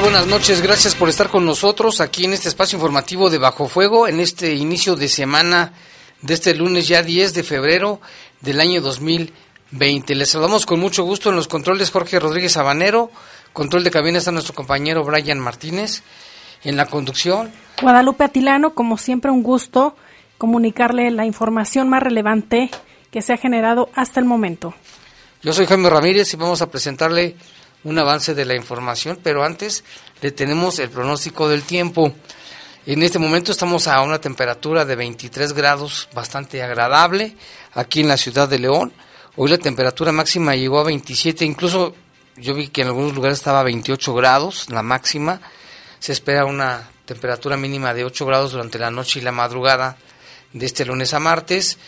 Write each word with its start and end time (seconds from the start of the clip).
Buenas 0.00 0.26
noches, 0.26 0.62
gracias 0.62 0.94
por 0.94 1.10
estar 1.10 1.28
con 1.28 1.44
nosotros 1.44 2.00
aquí 2.00 2.24
en 2.24 2.32
este 2.32 2.48
espacio 2.48 2.76
informativo 2.76 3.28
de 3.28 3.36
Bajo 3.36 3.68
Fuego, 3.68 4.08
en 4.08 4.20
este 4.20 4.54
inicio 4.54 4.96
de 4.96 5.06
semana 5.06 5.74
de 6.22 6.32
este 6.32 6.54
lunes 6.54 6.88
ya 6.88 7.02
10 7.02 7.34
de 7.34 7.42
febrero 7.42 8.00
del 8.40 8.60
año 8.60 8.80
2020. 8.80 10.14
Les 10.14 10.30
saludamos 10.30 10.64
con 10.64 10.80
mucho 10.80 11.04
gusto 11.04 11.28
en 11.28 11.36
los 11.36 11.46
controles 11.46 11.90
Jorge 11.90 12.18
Rodríguez 12.18 12.52
Sabanero, 12.52 13.10
control 13.52 13.84
de 13.84 13.90
cabina 13.90 14.18
está 14.18 14.32
nuestro 14.32 14.54
compañero 14.54 15.04
Brian 15.04 15.38
Martínez, 15.38 16.02
en 16.64 16.76
la 16.76 16.86
conducción. 16.86 17.52
Guadalupe 17.80 18.24
Atilano, 18.24 18.74
como 18.74 18.96
siempre 18.96 19.30
un 19.30 19.42
gusto 19.42 19.94
comunicarle 20.38 21.10
la 21.10 21.26
información 21.26 21.88
más 21.90 22.02
relevante 22.02 22.70
que 23.10 23.20
se 23.20 23.34
ha 23.34 23.36
generado 23.36 23.90
hasta 23.94 24.20
el 24.20 24.26
momento. 24.26 24.74
Yo 25.42 25.52
soy 25.52 25.66
Jaime 25.66 25.90
Ramírez 25.90 26.32
y 26.32 26.36
vamos 26.36 26.62
a 26.62 26.70
presentarle 26.70 27.36
un 27.84 27.98
avance 27.98 28.34
de 28.34 28.44
la 28.44 28.54
información, 28.54 29.18
pero 29.22 29.44
antes 29.44 29.84
le 30.20 30.30
tenemos 30.32 30.78
el 30.78 30.90
pronóstico 30.90 31.48
del 31.48 31.62
tiempo. 31.62 32.14
En 32.86 33.02
este 33.02 33.18
momento 33.18 33.52
estamos 33.52 33.86
a 33.88 34.00
una 34.02 34.20
temperatura 34.20 34.84
de 34.84 34.96
23 34.96 35.52
grados, 35.52 36.08
bastante 36.14 36.62
agradable, 36.62 37.36
aquí 37.74 38.00
en 38.00 38.08
la 38.08 38.16
ciudad 38.16 38.48
de 38.48 38.58
León. 38.58 38.92
Hoy 39.36 39.50
la 39.50 39.58
temperatura 39.58 40.12
máxima 40.12 40.54
llegó 40.54 40.80
a 40.80 40.84
27, 40.84 41.44
incluso 41.44 41.94
yo 42.36 42.54
vi 42.54 42.68
que 42.68 42.82
en 42.82 42.88
algunos 42.88 43.14
lugares 43.14 43.38
estaba 43.38 43.60
a 43.60 43.64
28 43.64 44.14
grados, 44.14 44.68
la 44.70 44.82
máxima. 44.82 45.40
Se 45.98 46.12
espera 46.12 46.44
una 46.44 46.90
temperatura 47.04 47.56
mínima 47.56 47.94
de 47.94 48.04
8 48.04 48.26
grados 48.26 48.52
durante 48.52 48.78
la 48.78 48.90
noche 48.90 49.20
y 49.20 49.22
la 49.22 49.32
madrugada 49.32 49.96
de 50.52 50.66
este 50.66 50.84
lunes 50.84 51.14
a 51.14 51.20
martes. 51.20 51.78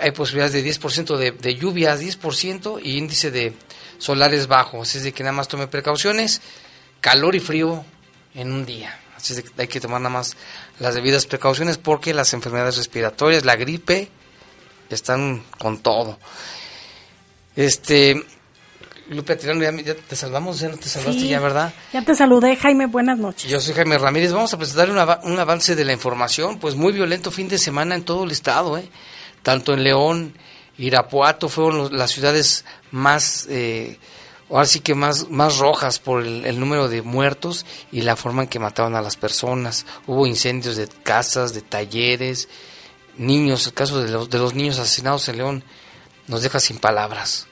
Hay 0.00 0.12
posibilidades 0.12 0.52
de 0.52 0.64
10% 0.64 1.16
de, 1.16 1.32
de 1.32 1.54
lluvias, 1.54 2.00
10% 2.00 2.80
y 2.82 2.98
índice 2.98 3.30
de 3.30 3.52
solares 4.02 4.48
bajos, 4.48 4.96
es 4.96 5.04
de 5.04 5.12
que 5.12 5.22
nada 5.22 5.32
más 5.32 5.46
tome 5.46 5.68
precauciones, 5.68 6.40
calor 7.00 7.36
y 7.36 7.40
frío 7.40 7.84
en 8.34 8.52
un 8.52 8.66
día. 8.66 8.98
Así 9.16 9.32
es 9.32 9.36
de 9.36 9.42
que 9.44 9.62
hay 9.62 9.68
que 9.68 9.80
tomar 9.80 10.00
nada 10.00 10.12
más 10.12 10.36
las 10.80 10.96
debidas 10.96 11.24
precauciones 11.26 11.78
porque 11.78 12.12
las 12.12 12.34
enfermedades 12.34 12.76
respiratorias, 12.78 13.44
la 13.44 13.54
gripe, 13.54 14.10
están 14.90 15.44
con 15.56 15.78
todo. 15.78 16.18
Este, 17.54 18.20
Lupe 19.08 19.38
ya, 19.38 19.94
te 19.94 20.16
salvamos, 20.16 20.58
ya 20.58 20.70
te 20.70 20.88
salvaste 20.88 21.28
ya, 21.28 21.38
¿verdad? 21.38 21.72
Ya 21.92 22.02
te 22.02 22.16
saludé, 22.16 22.56
Jaime, 22.56 22.86
buenas 22.86 23.18
noches. 23.18 23.48
Yo 23.48 23.60
soy 23.60 23.72
Jaime 23.72 23.98
Ramírez, 23.98 24.32
vamos 24.32 24.52
a 24.52 24.58
presentar 24.58 24.90
un 25.22 25.38
avance 25.38 25.76
de 25.76 25.84
la 25.84 25.92
información, 25.92 26.58
pues 26.58 26.74
muy 26.74 26.92
violento 26.92 27.30
fin 27.30 27.46
de 27.46 27.58
semana 27.58 27.94
en 27.94 28.02
todo 28.02 28.24
el 28.24 28.32
estado, 28.32 28.76
¿eh? 28.78 28.88
tanto 29.44 29.74
en 29.74 29.84
León, 29.84 30.34
Irapuato 30.78 31.48
fueron 31.48 31.96
las 31.96 32.10
ciudades 32.10 32.64
más, 32.90 33.46
eh, 33.50 33.98
ahora 34.50 34.64
sí 34.64 34.80
que 34.80 34.94
más, 34.94 35.28
más 35.28 35.58
rojas 35.58 35.98
por 35.98 36.22
el, 36.24 36.58
número 36.58 36.88
de 36.88 37.02
muertos 37.02 37.66
y 37.90 38.02
la 38.02 38.16
forma 38.16 38.42
en 38.42 38.48
que 38.48 38.58
mataban 38.58 38.94
a 38.94 39.02
las 39.02 39.16
personas. 39.16 39.86
Hubo 40.06 40.26
incendios 40.26 40.76
de 40.76 40.88
casas, 40.88 41.54
de 41.54 41.62
talleres, 41.62 42.48
niños, 43.16 43.66
el 43.66 43.74
caso 43.74 44.02
de 44.02 44.10
los, 44.10 44.30
de 44.30 44.38
los 44.38 44.54
niños 44.54 44.78
asesinados 44.78 45.28
en 45.28 45.36
León 45.38 45.64
nos 46.28 46.42
deja 46.42 46.60
sin 46.60 46.78
palabras. 46.78 47.46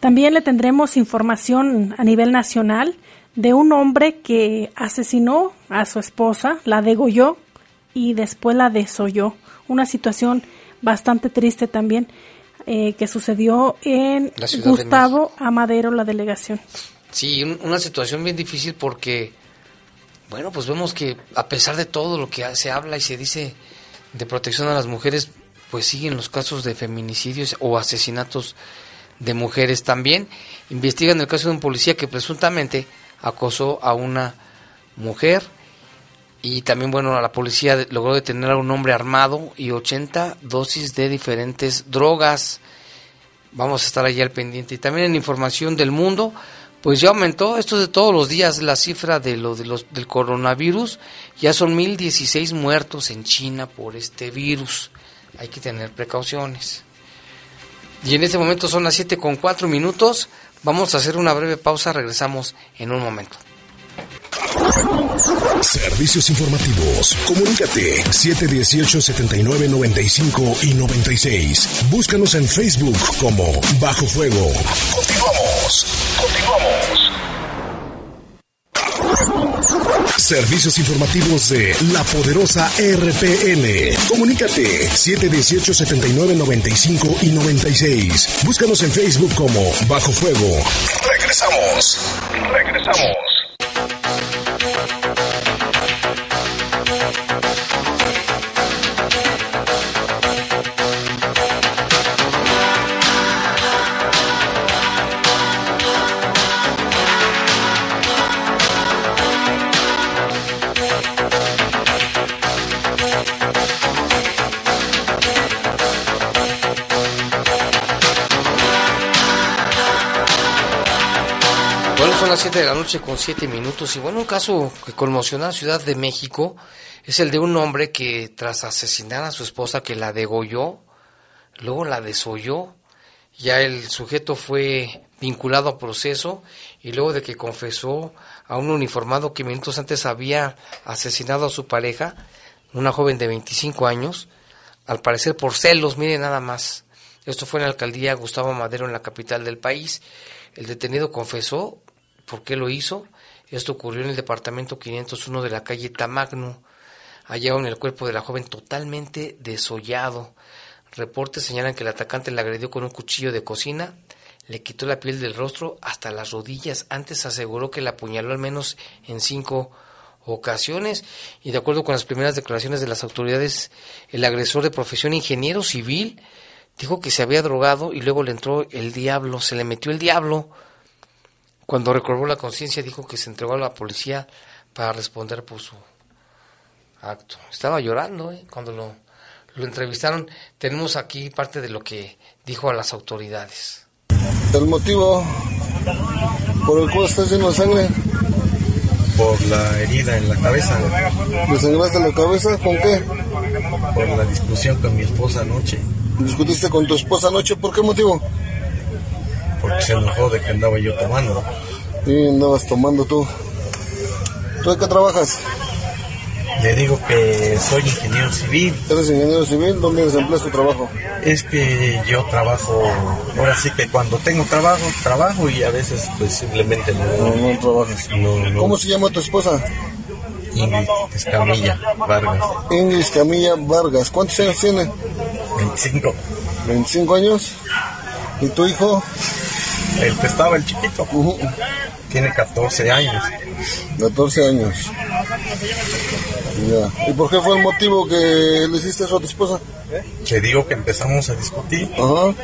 También 0.00 0.32
le 0.32 0.40
tendremos 0.40 0.96
información 0.96 1.94
a 1.98 2.04
nivel 2.04 2.30
nacional 2.30 2.94
de 3.34 3.52
un 3.52 3.72
hombre 3.72 4.20
que 4.20 4.70
asesinó 4.74 5.52
a 5.68 5.84
su 5.84 5.98
esposa, 5.98 6.58
la 6.64 6.82
degolló 6.82 7.36
y 7.94 8.14
después 8.14 8.56
la 8.56 8.70
desolló. 8.70 9.34
Una 9.66 9.86
situación 9.86 10.42
bastante 10.82 11.30
triste 11.30 11.66
también 11.66 12.08
eh, 12.66 12.94
que 12.94 13.06
sucedió 13.06 13.76
en 13.82 14.32
Gustavo 14.64 15.32
Amadero, 15.38 15.90
la 15.90 16.04
delegación. 16.04 16.60
Sí, 17.10 17.42
una 17.42 17.78
situación 17.78 18.22
bien 18.22 18.36
difícil 18.36 18.74
porque, 18.74 19.32
bueno, 20.28 20.52
pues 20.52 20.66
vemos 20.66 20.92
que 20.92 21.16
a 21.34 21.48
pesar 21.48 21.76
de 21.76 21.86
todo 21.86 22.18
lo 22.18 22.28
que 22.28 22.44
se 22.56 22.70
habla 22.70 22.96
y 22.96 23.00
se 23.00 23.16
dice 23.16 23.54
de 24.12 24.26
protección 24.26 24.68
a 24.68 24.74
las 24.74 24.86
mujeres, 24.86 25.30
pues 25.70 25.86
siguen 25.86 26.16
los 26.16 26.28
casos 26.28 26.64
de 26.64 26.74
feminicidios 26.74 27.56
o 27.60 27.78
asesinatos 27.78 28.54
de 29.18 29.34
mujeres 29.34 29.82
también. 29.82 30.28
Investigan 30.70 31.20
el 31.20 31.26
caso 31.26 31.48
de 31.48 31.54
un 31.54 31.60
policía 31.60 31.96
que 31.96 32.08
presuntamente 32.08 32.86
acosó 33.22 33.78
a 33.82 33.94
una 33.94 34.34
mujer 34.96 35.42
y 36.40 36.62
también, 36.62 36.90
bueno, 36.90 37.20
la 37.20 37.32
policía 37.32 37.86
logró 37.90 38.14
detener 38.14 38.52
a 38.52 38.56
un 38.56 38.70
hombre 38.70 38.92
armado 38.92 39.52
y 39.56 39.72
80 39.72 40.36
dosis 40.42 40.94
de 40.94 41.08
diferentes 41.08 41.90
drogas. 41.90 42.60
Vamos 43.52 43.82
a 43.82 43.86
estar 43.86 44.04
allí 44.04 44.20
al 44.20 44.30
pendiente. 44.30 44.76
Y 44.76 44.78
también 44.78 45.06
en 45.06 45.16
información 45.16 45.76
del 45.76 45.90
mundo, 45.90 46.32
pues 46.80 47.00
ya 47.00 47.08
aumentó, 47.08 47.58
esto 47.58 47.78
de 47.78 47.88
todos 47.88 48.14
los 48.14 48.28
días, 48.28 48.62
la 48.62 48.76
cifra 48.76 49.18
de 49.18 49.36
lo 49.36 49.56
de 49.56 49.64
los, 49.64 49.86
del 49.90 50.06
coronavirus. 50.06 51.00
Ya 51.40 51.52
son 51.52 51.74
1016 51.74 52.52
muertos 52.52 53.10
en 53.10 53.24
China 53.24 53.66
por 53.66 53.96
este 53.96 54.30
virus. 54.30 54.92
Hay 55.38 55.48
que 55.48 55.60
tener 55.60 55.90
precauciones. 55.90 56.84
Y 58.04 58.14
en 58.14 58.22
este 58.22 58.38
momento 58.38 58.68
son 58.68 58.84
las 58.84 58.94
7 58.94 59.16
con 59.16 59.36
4 59.36 59.66
minutos. 59.66 60.28
Vamos 60.62 60.94
a 60.94 60.98
hacer 60.98 61.16
una 61.16 61.32
breve 61.32 61.56
pausa, 61.56 61.92
regresamos 61.92 62.54
en 62.78 62.92
un 62.92 63.00
momento. 63.00 63.36
Servicios 65.62 66.28
informativos. 66.30 67.16
Comunícate 67.26 68.02
718-7995 68.04 70.62
y 70.64 70.74
96. 70.74 71.68
Búscanos 71.90 72.34
en 72.34 72.46
Facebook 72.46 72.96
como 73.18 73.60
Bajo 73.80 74.06
Fuego. 74.06 74.52
Continuamos. 74.94 75.86
Continuamos. 76.16 77.10
Servicios 80.16 80.78
informativos 80.78 81.48
de 81.48 81.74
la 81.92 82.04
poderosa 82.04 82.70
RPN. 82.78 83.96
Comunícate 84.08 84.88
718-7995 84.90 87.22
y 87.22 87.30
96. 87.30 88.44
Búscanos 88.44 88.80
en 88.82 88.92
Facebook 88.92 89.34
como 89.34 89.72
Bajo 89.88 90.12
Fuego. 90.12 90.62
Regresamos. 91.08 91.98
Regresamos. 92.52 93.27
Las 122.38 122.42
7 122.44 122.60
de 122.60 122.66
la 122.66 122.74
noche 122.74 123.00
con 123.00 123.18
7 123.18 123.48
minutos 123.48 123.96
y 123.96 123.98
bueno, 123.98 124.20
un 124.20 124.24
caso 124.24 124.72
que 124.86 124.92
conmocionó 124.92 125.42
a 125.42 125.46
la 125.48 125.52
Ciudad 125.52 125.82
de 125.82 125.96
México 125.96 126.54
es 127.02 127.18
el 127.18 127.32
de 127.32 127.40
un 127.40 127.56
hombre 127.56 127.90
que 127.90 128.28
tras 128.28 128.62
asesinar 128.62 129.24
a 129.24 129.32
su 129.32 129.42
esposa 129.42 129.82
que 129.82 129.96
la 129.96 130.12
degolló, 130.12 130.78
luego 131.56 131.84
la 131.84 132.00
desolló, 132.00 132.76
ya 133.36 133.60
el 133.60 133.88
sujeto 133.88 134.36
fue 134.36 135.02
vinculado 135.20 135.68
a 135.68 135.78
proceso 135.78 136.44
y 136.80 136.92
luego 136.92 137.12
de 137.12 137.22
que 137.22 137.34
confesó 137.34 138.14
a 138.46 138.56
un 138.56 138.70
uniformado 138.70 139.34
que 139.34 139.42
minutos 139.42 139.80
antes 139.80 140.06
había 140.06 140.54
asesinado 140.84 141.46
a 141.46 141.50
su 141.50 141.66
pareja, 141.66 142.14
una 142.72 142.92
joven 142.92 143.18
de 143.18 143.26
25 143.26 143.88
años, 143.88 144.28
al 144.86 145.00
parecer 145.00 145.36
por 145.36 145.54
celos, 145.54 145.98
mire 145.98 146.18
nada 146.18 146.38
más. 146.38 146.84
Esto 147.26 147.46
fue 147.46 147.58
en 147.58 147.64
la 147.64 147.72
alcaldía 147.72 148.14
Gustavo 148.14 148.54
Madero 148.54 148.86
en 148.86 148.92
la 148.92 149.02
capital 149.02 149.44
del 149.44 149.58
país. 149.58 150.02
El 150.54 150.66
detenido 150.66 151.10
confesó 151.10 151.82
por 152.28 152.42
qué 152.42 152.56
lo 152.56 152.68
hizo. 152.68 153.06
Esto 153.50 153.72
ocurrió 153.72 154.02
en 154.04 154.10
el 154.10 154.16
departamento 154.16 154.78
501 154.78 155.42
de 155.42 155.50
la 155.50 155.64
calle 155.64 155.88
Tamagno. 155.88 156.62
Hallaron 157.26 157.66
el 157.66 157.78
cuerpo 157.78 158.06
de 158.06 158.12
la 158.12 158.20
joven 158.20 158.44
totalmente 158.44 159.36
desollado. 159.40 160.34
Reportes 160.92 161.44
señalan 161.44 161.74
que 161.74 161.82
el 161.82 161.88
atacante 161.88 162.30
la 162.30 162.42
agredió 162.42 162.70
con 162.70 162.84
un 162.84 162.90
cuchillo 162.90 163.32
de 163.32 163.44
cocina, 163.44 163.94
le 164.46 164.62
quitó 164.62 164.86
la 164.86 164.98
piel 164.98 165.20
del 165.20 165.34
rostro 165.34 165.76
hasta 165.82 166.10
las 166.10 166.30
rodillas. 166.30 166.86
Antes 166.88 167.26
aseguró 167.26 167.70
que 167.70 167.82
la 167.82 167.90
apuñaló 167.90 168.32
al 168.32 168.38
menos 168.38 168.78
en 169.06 169.20
cinco 169.20 169.70
ocasiones 170.24 171.04
y 171.42 171.50
de 171.50 171.58
acuerdo 171.58 171.84
con 171.84 171.92
las 171.92 172.04
primeras 172.04 172.34
declaraciones 172.34 172.80
de 172.80 172.88
las 172.88 173.02
autoridades, 173.02 173.70
el 174.10 174.24
agresor 174.24 174.62
de 174.62 174.70
profesión 174.70 175.12
ingeniero 175.12 175.62
civil 175.62 176.20
dijo 176.78 177.00
que 177.00 177.10
se 177.10 177.22
había 177.22 177.42
drogado 177.42 177.92
y 177.92 178.00
luego 178.00 178.22
le 178.22 178.30
entró 178.30 178.66
el 178.70 178.92
diablo, 178.92 179.40
se 179.40 179.56
le 179.56 179.64
metió 179.64 179.90
el 179.90 179.98
diablo. 179.98 180.50
Cuando 181.68 181.92
recobró 181.92 182.24
la 182.24 182.36
conciencia 182.36 182.82
dijo 182.82 183.06
que 183.06 183.18
se 183.18 183.28
entregó 183.28 183.52
a 183.52 183.58
la 183.58 183.74
policía 183.74 184.26
para 184.72 184.90
responder 184.94 185.44
por 185.44 185.60
su 185.60 185.74
acto. 187.02 187.36
Estaba 187.52 187.78
llorando 187.78 188.32
¿eh? 188.32 188.46
cuando 188.50 188.72
lo, 188.72 188.94
lo 189.54 189.64
entrevistaron. 189.66 190.30
Tenemos 190.56 190.96
aquí 190.96 191.28
parte 191.28 191.60
de 191.60 191.68
lo 191.68 191.84
que 191.84 192.16
dijo 192.46 192.70
a 192.70 192.72
las 192.72 192.94
autoridades. 192.94 193.86
El 194.54 194.64
motivo 194.64 195.22
por 196.64 196.80
el 196.80 196.90
cual 196.90 197.04
está 197.04 197.24
lleno 197.24 197.50
de 197.50 197.54
sangre. 197.54 197.88
Por 199.18 199.38
la 199.42 199.78
herida 199.80 200.16
en 200.16 200.26
la 200.30 200.36
cabeza. 200.36 200.80
¿Le 201.50 201.60
sangraste 201.60 202.00
la 202.00 202.14
cabeza? 202.14 202.56
¿Con 202.56 202.78
qué? 202.78 203.04
Por 203.92 204.08
la 204.08 204.24
discusión 204.24 204.80
con 204.80 204.96
mi 204.96 205.02
esposa 205.02 205.42
anoche. 205.42 205.78
¿Discutiste 206.18 206.70
con 206.70 206.86
tu 206.86 206.94
esposa 206.94 207.28
anoche? 207.28 207.56
¿Por 207.56 207.74
qué 207.74 207.82
motivo? 207.82 208.22
Porque 209.68 209.84
se 209.84 209.92
enojó 209.92 210.30
de 210.30 210.40
que 210.40 210.50
andaba 210.50 210.78
yo 210.78 210.94
tomando. 210.94 211.42
Sí, 212.04 212.28
andabas 212.28 212.66
tomando 212.66 213.04
tú. 213.04 213.26
¿Tú 214.62 214.70
de 214.70 214.78
qué 214.78 214.86
trabajas? 214.86 215.38
Le 216.62 216.74
digo 216.74 216.98
que 217.06 217.56
soy 217.60 217.82
ingeniero 217.82 218.32
civil. 218.32 218.74
¿Eres 218.90 219.10
ingeniero 219.10 219.46
civil? 219.46 219.80
¿Dónde 219.80 220.04
desempleas 220.04 220.42
tu 220.42 220.50
trabajo? 220.50 220.88
Es 221.22 221.44
que 221.44 222.00
yo 222.08 222.24
trabajo, 222.26 222.82
ahora 223.38 223.56
sí 223.56 223.70
que 223.72 223.88
cuando 223.88 224.16
tengo 224.18 224.44
trabajo, 224.44 224.82
trabajo 225.02 225.48
y 225.48 225.62
a 225.62 225.70
veces 225.70 226.08
pues 226.18 226.32
simplemente 226.34 226.92
no, 226.94 227.04
No, 227.04 227.52
no 227.52 227.58
trabajas. 227.60 228.08
no, 228.10 228.38
no. 228.50 228.60
¿Cómo 228.60 228.76
se 228.76 228.88
llama 228.88 229.08
tu 229.10 229.20
esposa? 229.20 229.62
Ingrid 230.54 230.88
Escamilla 231.14 231.78
Vargas, 231.96 232.42
Ingrid 232.70 233.04
Camilla 233.14 233.54
Vargas. 233.56 234.10
¿Cuántos 234.10 234.40
años 234.40 234.58
tiene? 234.58 234.90
25. 235.58 236.14
25 236.66 237.14
años. 237.14 237.52
¿Y 238.40 238.48
tu 238.48 238.66
hijo? 238.66 239.02
El 240.00 240.16
que 240.18 240.26
estaba 240.26 240.56
el 240.56 240.64
chiquito, 240.64 241.06
tiene 242.10 242.32
14 242.32 242.90
años. 242.90 243.22
14 243.98 244.48
años. 244.48 244.76
Ya. 246.68 247.10
¿Y 247.10 247.12
por 247.12 247.30
qué 247.30 247.40
fue 247.40 247.56
el 247.56 247.62
motivo 247.62 248.06
que 248.06 248.66
le 248.70 248.76
hiciste 248.78 249.04
eso 249.04 249.16
a 249.16 249.20
tu 249.20 249.26
esposa? 249.26 249.60
Le 250.30 250.40
digo 250.40 250.66
que 250.66 250.74
empezamos 250.74 251.28
a 251.30 251.34
discutir 251.34 251.90
Ajá. 251.94 252.34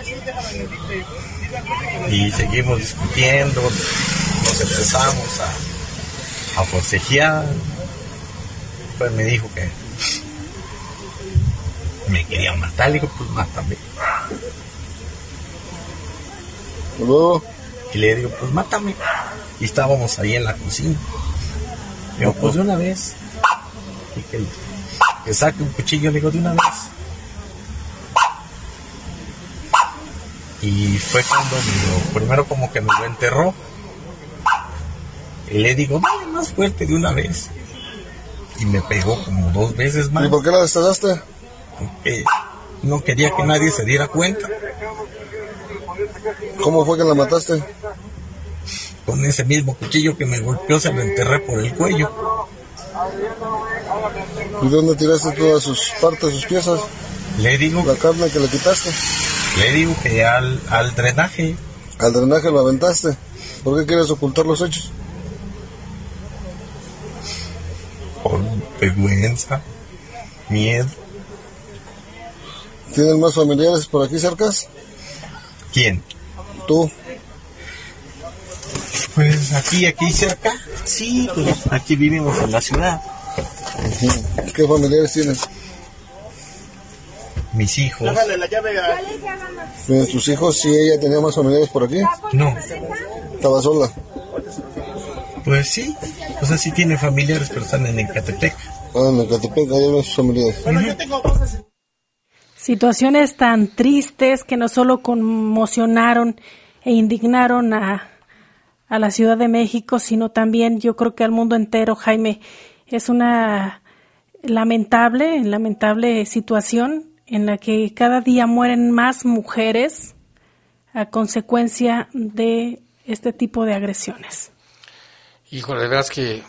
y 2.11 2.31
seguimos 2.31 2.79
discutiendo, 2.79 3.61
nos 3.63 4.61
empezamos 4.61 5.41
a, 5.41 6.61
a 6.61 6.65
forcejear. 6.65 7.45
Pues 8.99 9.13
me 9.13 9.25
dijo 9.25 9.49
que 9.55 9.69
me 12.09 12.25
quería 12.27 12.55
matar, 12.55 12.89
le 12.89 12.95
digo, 12.95 13.11
pues 13.17 13.31
mátame. 13.31 13.77
Y 16.99 17.05
luego, 17.05 17.43
Y 17.93 17.99
le 17.99 18.17
digo, 18.17 18.31
pues 18.41 18.53
mátame. 18.53 18.95
Y 19.61 19.65
estábamos 19.65 20.19
ahí 20.19 20.35
en 20.37 20.45
la 20.45 20.55
cocina. 20.55 20.99
Le 22.15 22.21
digo, 22.21 22.33
pues 22.35 22.55
de 22.55 22.61
una 22.61 22.77
vez. 22.77 23.15
Y 24.17 24.21
que, 24.23 24.45
que 25.25 25.35
saque 25.35 25.63
un 25.63 25.69
cuchillo, 25.71 26.11
le 26.11 26.19
digo, 26.19 26.31
de 26.31 26.39
una 26.39 26.53
vez. 26.53 26.95
Y 30.63 30.99
fue 30.99 31.23
cuando 31.25 31.57
me 31.57 32.15
primero 32.15 32.47
como 32.47 32.73
que 32.73 32.81
me 32.81 32.93
lo 32.99 33.05
enterró. 33.05 33.55
Y 35.51 35.59
le 35.59 35.75
digo, 35.75 36.01
dale 36.01 36.27
más 36.33 36.53
fuerte 36.53 36.87
de 36.87 36.95
una 36.95 37.13
vez. 37.13 37.51
Y 38.59 38.65
me 38.65 38.81
pegó 38.81 39.23
como 39.25 39.51
dos 39.51 39.77
veces 39.77 40.11
más. 40.11 40.25
¿y 40.25 40.29
por 40.29 40.43
qué 40.43 40.51
la? 40.51 40.67
Porque 41.79 42.25
no 42.83 43.03
quería 43.05 43.31
que 43.37 43.43
nadie 43.43 43.71
se 43.71 43.85
diera 43.85 44.09
cuenta. 44.09 44.49
¿Cómo 46.63 46.85
fue 46.85 46.97
que 46.99 47.05
la 47.05 47.15
mataste? 47.15 47.63
Con 49.07 49.25
ese 49.25 49.45
mismo 49.45 49.75
cuchillo 49.75 50.17
que 50.17 50.25
me 50.27 50.41
golpeó 50.41 50.81
se 50.81 50.93
lo 50.93 51.03
enterré 51.03 51.41
por 51.41 51.59
el 51.59 51.75
cuello. 51.75 52.11
¿Y 54.63 54.69
dónde 54.69 54.97
tiraste 54.97 55.33
todas 55.33 55.63
sus 55.63 55.91
partes, 56.01 56.31
sus 56.33 56.47
piezas? 56.47 56.81
Le 57.39 57.59
digo, 57.59 57.83
La 57.85 57.95
carne 57.97 58.31
que 58.31 58.39
le 58.41 58.49
quitaste. 58.49 58.91
le 59.59 59.73
digo 59.73 59.95
que 60.03 60.25
al, 60.25 60.61
al 60.71 60.95
drenaje, 60.95 61.57
Al 61.99 62.13
drenaje 62.13 62.51
lo 62.51 62.61
aventaste. 62.61 63.17
¿Por 63.63 63.79
qué 63.79 63.87
quieres 63.87 64.11
ocultar 64.11 64.47
los 64.47 64.61
hechos? 64.63 64.91
por 68.23 68.41
vergüenza, 68.81 69.61
miedo. 70.49 70.87
¿Tienes 72.95 73.17
más 73.17 73.35
familiares 73.35 73.87
por 73.87 74.03
aquí 74.07 74.19
cerca? 74.19 74.49
¿Quién? 75.75 76.03
Tú. 76.67 76.91
Pues 79.15 79.53
aquí, 79.53 79.87
aquí 79.87 80.13
cerca. 80.13 80.53
Sí, 80.85 81.29
pues 81.35 81.47
aquí 81.71 81.97
vivimos 81.97 82.39
en 82.43 82.51
la 82.53 82.61
ciudad. 82.61 83.01
¿Qué 84.55 84.67
familiares 84.67 85.13
tienes? 85.13 85.41
Mis 87.53 87.79
hijos. 87.79 88.11
¿Tienes 89.87 90.09
tus 90.11 90.29
hijos? 90.29 90.59
Sí, 90.61 90.69
ella 90.75 90.99
tenía 90.99 91.21
más 91.21 91.35
familiares 91.35 91.69
por 91.69 91.85
aquí. 91.85 92.01
No, 92.33 92.55
Estaba 93.35 93.63
sola. 93.63 93.91
pues 95.45 95.69
sí. 95.69 95.95
O 96.43 96.47
sea, 96.47 96.59
sí 96.59 96.73
tiene 96.73 96.99
familiares, 96.99 97.49
pero 97.51 97.65
están 97.65 97.87
en 97.87 98.01
Ecatepec. 98.01 98.57
Ah, 98.95 99.09
en 99.11 99.21
Ecatepec, 99.21 99.71
ahí 99.71 99.93
ven 99.93 100.03
sus 100.03 100.17
familiares. 100.17 100.57
Situaciones 102.65 103.37
tan 103.37 103.69
tristes 103.69 104.43
que 104.43 104.57
no 104.57 104.71
solo 104.71 105.03
conmocionaron 105.03 106.41
e 106.83 106.93
indignaron 106.93 107.75
a, 107.75 108.09
a 108.89 108.99
la 108.99 109.11
Ciudad 109.11 109.37
de 109.37 109.49
México, 109.49 109.99
sino 109.99 110.31
también 110.31 110.81
yo 110.81 110.97
creo 110.97 111.15
que 111.15 111.25
al 111.25 111.31
mundo 111.31 111.57
entero, 111.57 111.95
Jaime. 111.95 112.41
Es 112.87 113.11
una 113.11 113.83
lamentable, 114.41 115.45
lamentable 115.45 116.25
situación 116.25 117.11
en 117.27 117.45
la 117.45 117.59
que 117.59 117.93
cada 117.93 118.23
día 118.23 118.47
mueren 118.47 118.91
más 118.93 119.27
mujeres 119.27 120.15
a 120.95 121.11
consecuencia 121.11 122.09
de 122.15 122.81
este 123.05 123.35
tipo 123.35 123.67
de 123.67 123.75
agresiones. 123.75 124.53
Híjole, 125.51 125.83
de 125.83 125.89
veras 125.89 126.09
que 126.09 126.43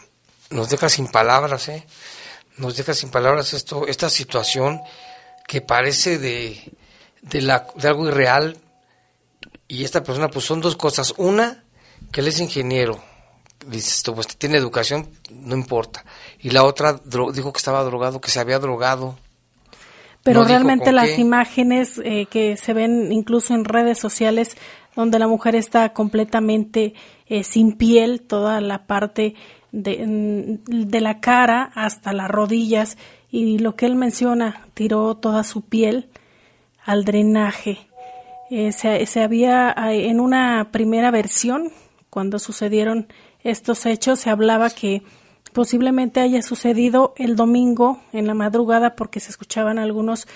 nos 0.50 0.70
deja 0.70 0.88
sin 0.88 1.08
palabras, 1.08 1.68
¿eh? 1.68 1.86
Nos 2.58 2.78
deja 2.78 2.94
sin 2.94 3.12
palabras 3.12 3.54
esto, 3.54 3.86
esta 3.86 4.10
situación 4.10 4.80
que 5.48 5.62
parece 5.62 6.18
de, 6.18 6.60
de, 7.22 7.42
la, 7.42 7.68
de 7.76 7.88
algo 7.88 8.08
irreal. 8.08 8.58
Y 9.68 9.84
esta 9.84 10.04
persona, 10.04 10.30
pues 10.30 10.46
son 10.46 10.62
dos 10.62 10.76
cosas. 10.76 11.14
Una, 11.18 11.64
que 12.12 12.22
él 12.22 12.28
es 12.28 12.40
ingeniero. 12.40 13.00
Dices 13.68 14.04
tú, 14.04 14.14
pues 14.14 14.28
tiene 14.38 14.58
educación, 14.58 15.10
no 15.32 15.56
importa. 15.56 16.06
Y 16.40 16.52
la 16.52 16.64
otra, 16.64 17.00
dijo 17.34 17.52
que 17.52 17.58
estaba 17.58 17.84
drogado, 17.84 18.22
que 18.22 18.30
se 18.30 18.40
había 18.40 18.60
drogado. 18.60 19.18
Pero 20.24 20.42
No 20.42 20.48
realmente 20.48 20.92
las 20.92 21.10
qué. 21.10 21.22
imágenes 21.22 22.00
eh, 22.04 22.26
que 22.30 22.58
se 22.58 22.74
ven 22.74 23.12
incluso 23.12 23.54
en 23.54 23.64
redes 23.66 24.00
sociales 24.00 24.58
donde 24.96 25.20
la 25.20 25.28
mujer 25.28 25.56
está 25.56 25.94
completamente 25.94 26.94
eh, 27.28 27.44
sin 27.44 27.74
piel, 27.74 28.22
toda 28.22 28.62
la 28.62 28.86
parte 28.88 29.36
de, 29.72 30.06
mm, 30.08 30.88
de 30.88 31.02
la 31.02 31.20
cara 31.20 31.72
hasta 31.76 32.14
las 32.14 32.30
rodillas 32.30 32.98
y 33.36 33.60
lo 33.60 33.76
que 33.76 33.86
él 33.86 33.96
menciona, 33.96 34.62
tiró 34.74 35.14
toda 35.16 35.44
su 35.44 35.62
piel 35.62 36.08
al 36.86 37.04
drenaje. 37.04 37.80
Eh, 38.50 38.72
se, 38.72 39.22
había 39.22 39.76
en 39.90 40.22
una 40.22 40.70
primera 40.72 41.12
versión 41.12 41.74
cuando 42.10 42.40
sucedieron 42.40 43.08
estos 43.44 43.86
hechos. 43.86 44.22
Se 44.22 44.30
hablaba 44.30 44.70
que 44.70 45.04
posiblemente 45.52 46.22
haya 46.22 46.42
sucedido 46.42 47.14
el 47.18 47.36
domingo 47.36 48.00
en 48.14 48.26
la 48.26 48.36
madrugada 48.36 48.96
porque 48.96 49.20
se 49.20 49.32
escuchaban 49.32 49.80
algunos 49.80 50.30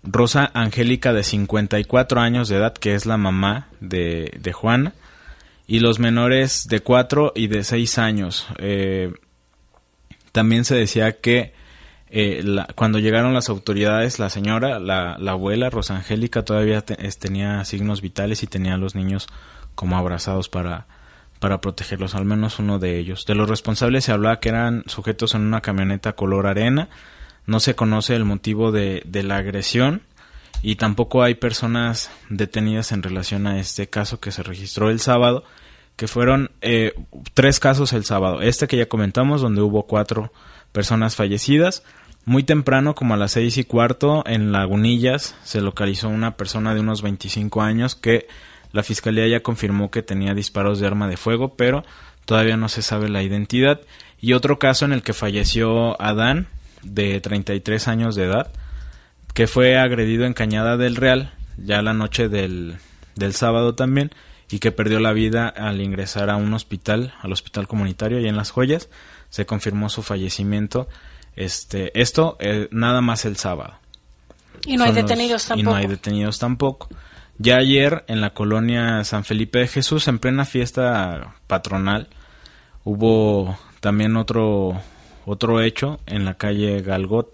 Rosa 0.03 0.49
Angélica 0.53 1.11
de 1.11 1.23
54 1.23 2.21
años 2.21 2.47
de 2.47 2.55
edad, 2.55 2.73
que 2.73 2.95
es 2.95 3.05
la 3.05 3.17
mamá 3.17 3.67
de, 3.81 4.37
de 4.39 4.53
Juana, 4.53 4.93
y 5.67 5.79
los 5.79 5.99
menores 5.99 6.69
de 6.69 6.79
4 6.79 7.33
y 7.35 7.47
de 7.47 7.65
6 7.65 7.97
años. 7.97 8.47
Eh, 8.57 9.11
también 10.31 10.63
se 10.63 10.75
decía 10.75 11.17
que 11.17 11.53
eh, 12.09 12.45
cuando 12.75 12.99
llegaron 12.99 13.33
las 13.33 13.49
autoridades, 13.49 14.17
la 14.17 14.29
señora, 14.29 14.79
la, 14.79 15.17
la 15.19 15.31
abuela, 15.31 15.69
Rosa 15.69 15.97
Angélica, 15.97 16.45
todavía 16.45 16.83
te, 16.83 16.95
tenía 17.19 17.65
signos 17.65 18.01
vitales 18.01 18.43
y 18.43 18.47
tenía 18.47 18.75
a 18.75 18.77
los 18.77 18.95
niños 18.95 19.27
como 19.75 19.97
abrazados 19.97 20.47
para 20.47 20.87
para 21.41 21.59
protegerlos, 21.59 22.13
al 22.13 22.23
menos 22.23 22.59
uno 22.59 22.77
de 22.77 22.99
ellos. 22.99 23.25
De 23.25 23.33
los 23.33 23.49
responsables 23.49 24.05
se 24.05 24.11
hablaba 24.11 24.39
que 24.39 24.49
eran 24.49 24.83
sujetos 24.85 25.33
en 25.33 25.41
una 25.41 25.61
camioneta 25.61 26.13
color 26.13 26.45
arena, 26.45 26.87
no 27.47 27.59
se 27.59 27.73
conoce 27.73 28.15
el 28.15 28.25
motivo 28.25 28.71
de, 28.71 29.01
de 29.07 29.23
la 29.23 29.37
agresión 29.37 30.03
y 30.61 30.75
tampoco 30.75 31.23
hay 31.23 31.33
personas 31.33 32.11
detenidas 32.29 32.91
en 32.91 33.01
relación 33.01 33.47
a 33.47 33.59
este 33.59 33.89
caso 33.89 34.19
que 34.19 34.31
se 34.31 34.43
registró 34.43 34.91
el 34.91 34.99
sábado, 34.99 35.43
que 35.95 36.07
fueron 36.07 36.51
eh, 36.61 36.93
tres 37.33 37.59
casos 37.59 37.91
el 37.93 38.05
sábado. 38.05 38.43
Este 38.43 38.67
que 38.67 38.77
ya 38.77 38.85
comentamos, 38.85 39.41
donde 39.41 39.61
hubo 39.61 39.87
cuatro 39.87 40.31
personas 40.71 41.15
fallecidas. 41.15 41.83
Muy 42.23 42.43
temprano, 42.43 42.93
como 42.93 43.15
a 43.15 43.17
las 43.17 43.31
seis 43.31 43.57
y 43.57 43.63
cuarto, 43.63 44.23
en 44.27 44.51
Lagunillas, 44.51 45.35
se 45.43 45.59
localizó 45.59 46.07
una 46.07 46.37
persona 46.37 46.75
de 46.75 46.81
unos 46.81 47.01
25 47.01 47.63
años 47.63 47.95
que 47.95 48.27
La 48.71 48.83
fiscalía 48.83 49.27
ya 49.27 49.41
confirmó 49.41 49.91
que 49.91 50.01
tenía 50.01 50.33
disparos 50.33 50.79
de 50.79 50.87
arma 50.87 51.07
de 51.07 51.17
fuego, 51.17 51.55
pero 51.55 51.83
todavía 52.25 52.57
no 52.57 52.69
se 52.69 52.81
sabe 52.81 53.09
la 53.09 53.23
identidad. 53.23 53.81
Y 54.19 54.33
otro 54.33 54.59
caso 54.59 54.85
en 54.85 54.93
el 54.93 55.03
que 55.03 55.13
falleció 55.13 56.01
Adán, 56.01 56.47
de 56.83 57.19
33 57.19 57.87
años 57.87 58.15
de 58.15 58.25
edad, 58.25 58.51
que 59.33 59.47
fue 59.47 59.77
agredido 59.77 60.25
en 60.25 60.33
Cañada 60.33 60.77
del 60.77 60.95
Real, 60.95 61.33
ya 61.57 61.81
la 61.81 61.93
noche 61.93 62.29
del, 62.29 62.77
del 63.15 63.33
sábado 63.33 63.75
también, 63.75 64.11
y 64.49 64.59
que 64.59 64.71
perdió 64.71 64.99
la 64.99 65.13
vida 65.13 65.47
al 65.47 65.81
ingresar 65.81 66.29
a 66.29 66.35
un 66.35 66.53
hospital, 66.53 67.13
al 67.21 67.31
hospital 67.31 67.67
comunitario 67.67 68.19
y 68.19 68.27
en 68.27 68.35
Las 68.35 68.51
Joyas. 68.51 68.89
Se 69.29 69.45
confirmó 69.45 69.89
su 69.89 70.03
fallecimiento. 70.03 70.89
Este, 71.37 71.97
esto 71.99 72.35
eh, 72.41 72.67
nada 72.71 72.99
más 72.99 73.23
el 73.23 73.37
sábado. 73.37 73.75
Y 74.65 74.75
no 74.75 74.83
hay 74.83 74.91
detenidos 74.91 75.45
tampoco. 75.45 75.59
Y 75.59 75.63
no 75.63 75.75
hay 75.75 75.87
detenidos 75.87 76.37
tampoco. 76.37 76.89
Ya 77.43 77.57
ayer 77.57 78.03
en 78.07 78.21
la 78.21 78.35
colonia 78.35 79.03
San 79.03 79.23
Felipe 79.23 79.57
de 79.57 79.67
Jesús, 79.67 80.07
en 80.07 80.19
plena 80.19 80.45
fiesta 80.45 81.33
patronal, 81.47 82.07
hubo 82.83 83.57
también 83.79 84.15
otro 84.15 84.79
otro 85.25 85.59
hecho 85.59 85.99
en 86.05 86.23
la 86.23 86.35
calle 86.35 86.83
Galgot, 86.83 87.33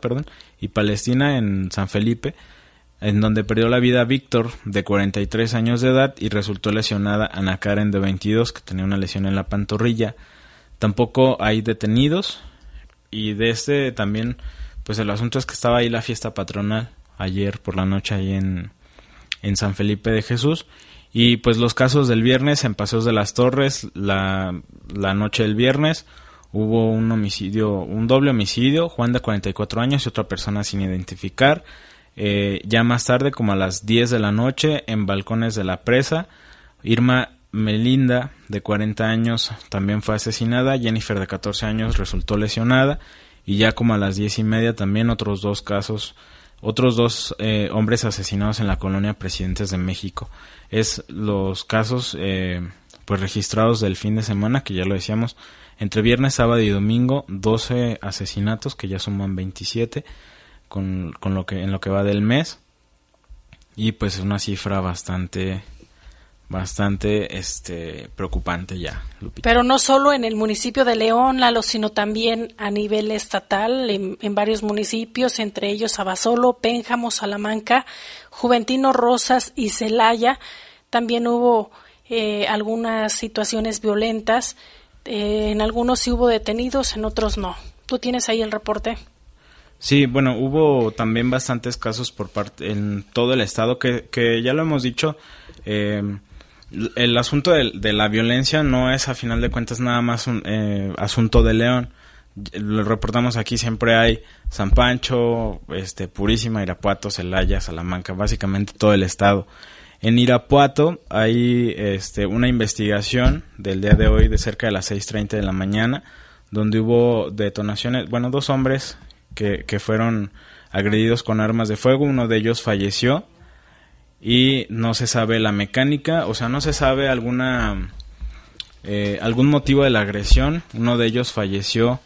perdón, 0.00 0.26
y 0.60 0.68
Palestina 0.68 1.38
en 1.38 1.72
San 1.72 1.88
Felipe, 1.88 2.34
en 3.00 3.22
donde 3.22 3.44
perdió 3.44 3.68
la 3.68 3.78
vida 3.78 4.04
Víctor, 4.04 4.50
de 4.66 4.84
43 4.84 5.54
años 5.54 5.80
de 5.80 5.88
edad, 5.88 6.14
y 6.18 6.28
resultó 6.28 6.70
lesionada 6.70 7.30
Ana 7.32 7.56
Karen, 7.56 7.90
de 7.90 8.00
22, 8.00 8.52
que 8.52 8.60
tenía 8.60 8.84
una 8.84 8.98
lesión 8.98 9.24
en 9.24 9.34
la 9.34 9.48
pantorrilla. 9.48 10.16
Tampoco 10.78 11.38
hay 11.40 11.62
detenidos, 11.62 12.42
y 13.10 13.32
de 13.32 13.48
este 13.48 13.90
también, 13.90 14.36
pues 14.84 14.98
el 14.98 15.08
asunto 15.08 15.38
es 15.38 15.46
que 15.46 15.54
estaba 15.54 15.78
ahí 15.78 15.88
la 15.88 16.02
fiesta 16.02 16.34
patronal, 16.34 16.90
ayer 17.16 17.58
por 17.58 17.74
la 17.74 17.86
noche 17.86 18.14
ahí 18.14 18.34
en, 18.34 18.70
en 19.42 19.56
San 19.56 19.74
Felipe 19.74 20.10
de 20.10 20.22
Jesús, 20.22 20.66
y 21.12 21.38
pues 21.38 21.56
los 21.56 21.74
casos 21.74 22.08
del 22.08 22.22
viernes 22.22 22.64
en 22.64 22.74
Paseos 22.74 23.04
de 23.04 23.12
las 23.12 23.34
Torres, 23.34 23.88
la, 23.94 24.60
la 24.94 25.14
noche 25.14 25.42
del 25.42 25.54
viernes, 25.54 26.06
hubo 26.52 26.90
un 26.90 27.10
homicidio, 27.10 27.80
un 27.80 28.06
doble 28.06 28.30
homicidio, 28.30 28.88
Juan 28.88 29.12
de 29.12 29.20
44 29.20 29.80
años 29.80 30.04
y 30.04 30.08
otra 30.08 30.28
persona 30.28 30.64
sin 30.64 30.80
identificar. 30.80 31.64
Eh, 32.16 32.60
ya 32.64 32.82
más 32.82 33.04
tarde, 33.04 33.30
como 33.30 33.52
a 33.52 33.56
las 33.56 33.86
10 33.86 34.10
de 34.10 34.18
la 34.18 34.32
noche, 34.32 34.84
en 34.86 35.06
balcones 35.06 35.54
de 35.54 35.64
la 35.64 35.82
presa, 35.82 36.28
Irma 36.82 37.30
Melinda, 37.52 38.32
de 38.48 38.60
40 38.60 39.04
años, 39.04 39.52
también 39.68 40.02
fue 40.02 40.16
asesinada. 40.16 40.78
Jennifer, 40.78 41.18
de 41.18 41.26
14 41.26 41.66
años, 41.66 41.96
resultó 41.96 42.36
lesionada. 42.36 42.98
Y 43.46 43.56
ya 43.56 43.72
como 43.72 43.94
a 43.94 43.98
las 43.98 44.16
diez 44.16 44.38
y 44.38 44.44
media, 44.44 44.74
también 44.74 45.10
otros 45.10 45.40
dos 45.40 45.62
casos, 45.62 46.14
otros 46.60 46.96
dos 46.96 47.34
eh, 47.38 47.70
hombres 47.72 48.04
asesinados 48.04 48.60
en 48.60 48.66
la 48.66 48.78
colonia 48.78 49.14
Presidentes 49.14 49.70
de 49.70 49.78
México. 49.78 50.30
Es 50.70 51.04
los 51.08 51.64
casos, 51.64 52.16
eh, 52.18 52.66
pues 53.04 53.20
registrados 53.20 53.80
del 53.80 53.96
fin 53.96 54.16
de 54.16 54.22
semana, 54.22 54.62
que 54.62 54.74
ya 54.74 54.84
lo 54.84 54.94
decíamos, 54.94 55.36
entre 55.78 56.02
viernes, 56.02 56.34
sábado 56.34 56.60
y 56.60 56.68
domingo, 56.68 57.24
12 57.28 57.98
asesinatos, 58.02 58.74
que 58.74 58.88
ya 58.88 58.98
suman 58.98 59.36
27 59.36 60.04
con, 60.68 61.14
con 61.20 61.34
lo 61.34 61.46
que, 61.46 61.62
en 61.62 61.70
lo 61.70 61.80
que 61.80 61.90
va 61.90 62.02
del 62.02 62.20
mes. 62.20 62.58
Y 63.76 63.92
pues 63.92 64.16
es 64.16 64.20
una 64.20 64.40
cifra 64.40 64.80
bastante 64.80 65.62
bastante 66.48 67.36
este 67.36 68.08
preocupante 68.16 68.78
ya 68.78 69.04
pero 69.42 69.62
no 69.62 69.78
solo 69.78 70.14
en 70.14 70.24
el 70.24 70.34
municipio 70.34 70.86
de 70.86 70.96
León 70.96 71.40
Lalo 71.40 71.62
sino 71.62 71.90
también 71.90 72.54
a 72.56 72.70
nivel 72.70 73.10
estatal 73.10 73.90
en, 73.90 74.16
en, 74.22 74.34
varios 74.34 74.62
municipios 74.62 75.40
entre 75.40 75.68
ellos 75.68 75.98
Abasolo 75.98 76.54
Pénjamo 76.54 77.10
Salamanca 77.10 77.84
Juventino 78.30 78.94
Rosas 78.94 79.52
y 79.56 79.70
Celaya 79.70 80.40
también 80.88 81.26
hubo 81.26 81.70
eh, 82.08 82.46
algunas 82.48 83.12
situaciones 83.12 83.82
violentas 83.82 84.56
eh, 85.08 85.52
en 85.52 85.62
algunos 85.62 86.00
sí 86.00 86.10
hubo 86.10 86.28
detenidos, 86.28 86.94
en 86.94 87.06
otros 87.06 87.38
no. 87.38 87.56
¿Tú 87.86 87.98
tienes 87.98 88.28
ahí 88.28 88.42
el 88.42 88.52
reporte? 88.52 88.98
Sí, 89.78 90.04
bueno, 90.04 90.36
hubo 90.38 90.90
también 90.90 91.30
bastantes 91.30 91.78
casos 91.78 92.12
por 92.12 92.28
parte 92.28 92.70
en 92.70 93.06
todo 93.14 93.32
el 93.32 93.40
estado 93.40 93.78
que, 93.78 94.08
que 94.10 94.42
ya 94.42 94.52
lo 94.52 94.62
hemos 94.62 94.82
dicho. 94.82 95.16
Eh, 95.64 96.02
el 96.70 97.16
asunto 97.16 97.52
de, 97.52 97.92
la 97.92 98.08
violencia 98.08 98.62
no 98.62 98.92
es 98.92 99.08
a 99.08 99.14
final 99.14 99.40
de 99.40 99.50
cuentas 99.50 99.80
nada 99.80 100.02
más 100.02 100.26
un 100.26 100.42
eh, 100.44 100.92
asunto 100.98 101.42
de 101.42 101.54
León. 101.54 101.90
Lo 102.52 102.84
reportamos 102.84 103.36
aquí, 103.36 103.58
siempre 103.58 103.96
hay 103.96 104.22
San 104.50 104.70
Pancho, 104.70 105.60
este, 105.74 106.08
Purísima, 106.08 106.62
Irapuato, 106.62 107.10
Celaya, 107.10 107.60
Salamanca, 107.60 108.12
básicamente 108.12 108.74
todo 108.76 108.92
el 108.92 109.02
estado. 109.02 109.46
En 110.00 110.18
Irapuato 110.18 111.00
hay 111.08 111.74
este, 111.76 112.26
una 112.26 112.48
investigación 112.48 113.44
del 113.56 113.80
día 113.80 113.94
de 113.94 114.06
hoy 114.06 114.28
de 114.28 114.38
cerca 114.38 114.66
de 114.66 114.72
las 114.72 114.90
6.30 114.90 115.30
de 115.30 115.42
la 115.42 115.52
mañana, 115.52 116.04
donde 116.50 116.78
hubo 116.78 117.30
detonaciones, 117.30 118.08
bueno, 118.08 118.30
dos 118.30 118.50
hombres 118.50 118.98
que, 119.34 119.64
que 119.66 119.80
fueron 119.80 120.30
agredidos 120.70 121.22
con 121.22 121.40
armas 121.40 121.68
de 121.68 121.76
fuego, 121.76 122.04
uno 122.04 122.28
de 122.28 122.36
ellos 122.36 122.62
falleció 122.62 123.26
y 124.20 124.66
no 124.68 124.94
se 124.94 125.06
sabe 125.06 125.38
la 125.38 125.52
mecánica, 125.52 126.26
o 126.26 126.34
sea, 126.34 126.48
no 126.48 126.60
se 126.60 126.72
sabe 126.72 127.08
alguna 127.08 127.90
eh, 128.84 129.18
algún 129.22 129.48
motivo 129.48 129.84
de 129.84 129.90
la 129.90 130.00
agresión, 130.00 130.62
uno 130.74 130.96
de 130.96 131.06
ellos 131.06 131.32
falleció 131.32 132.00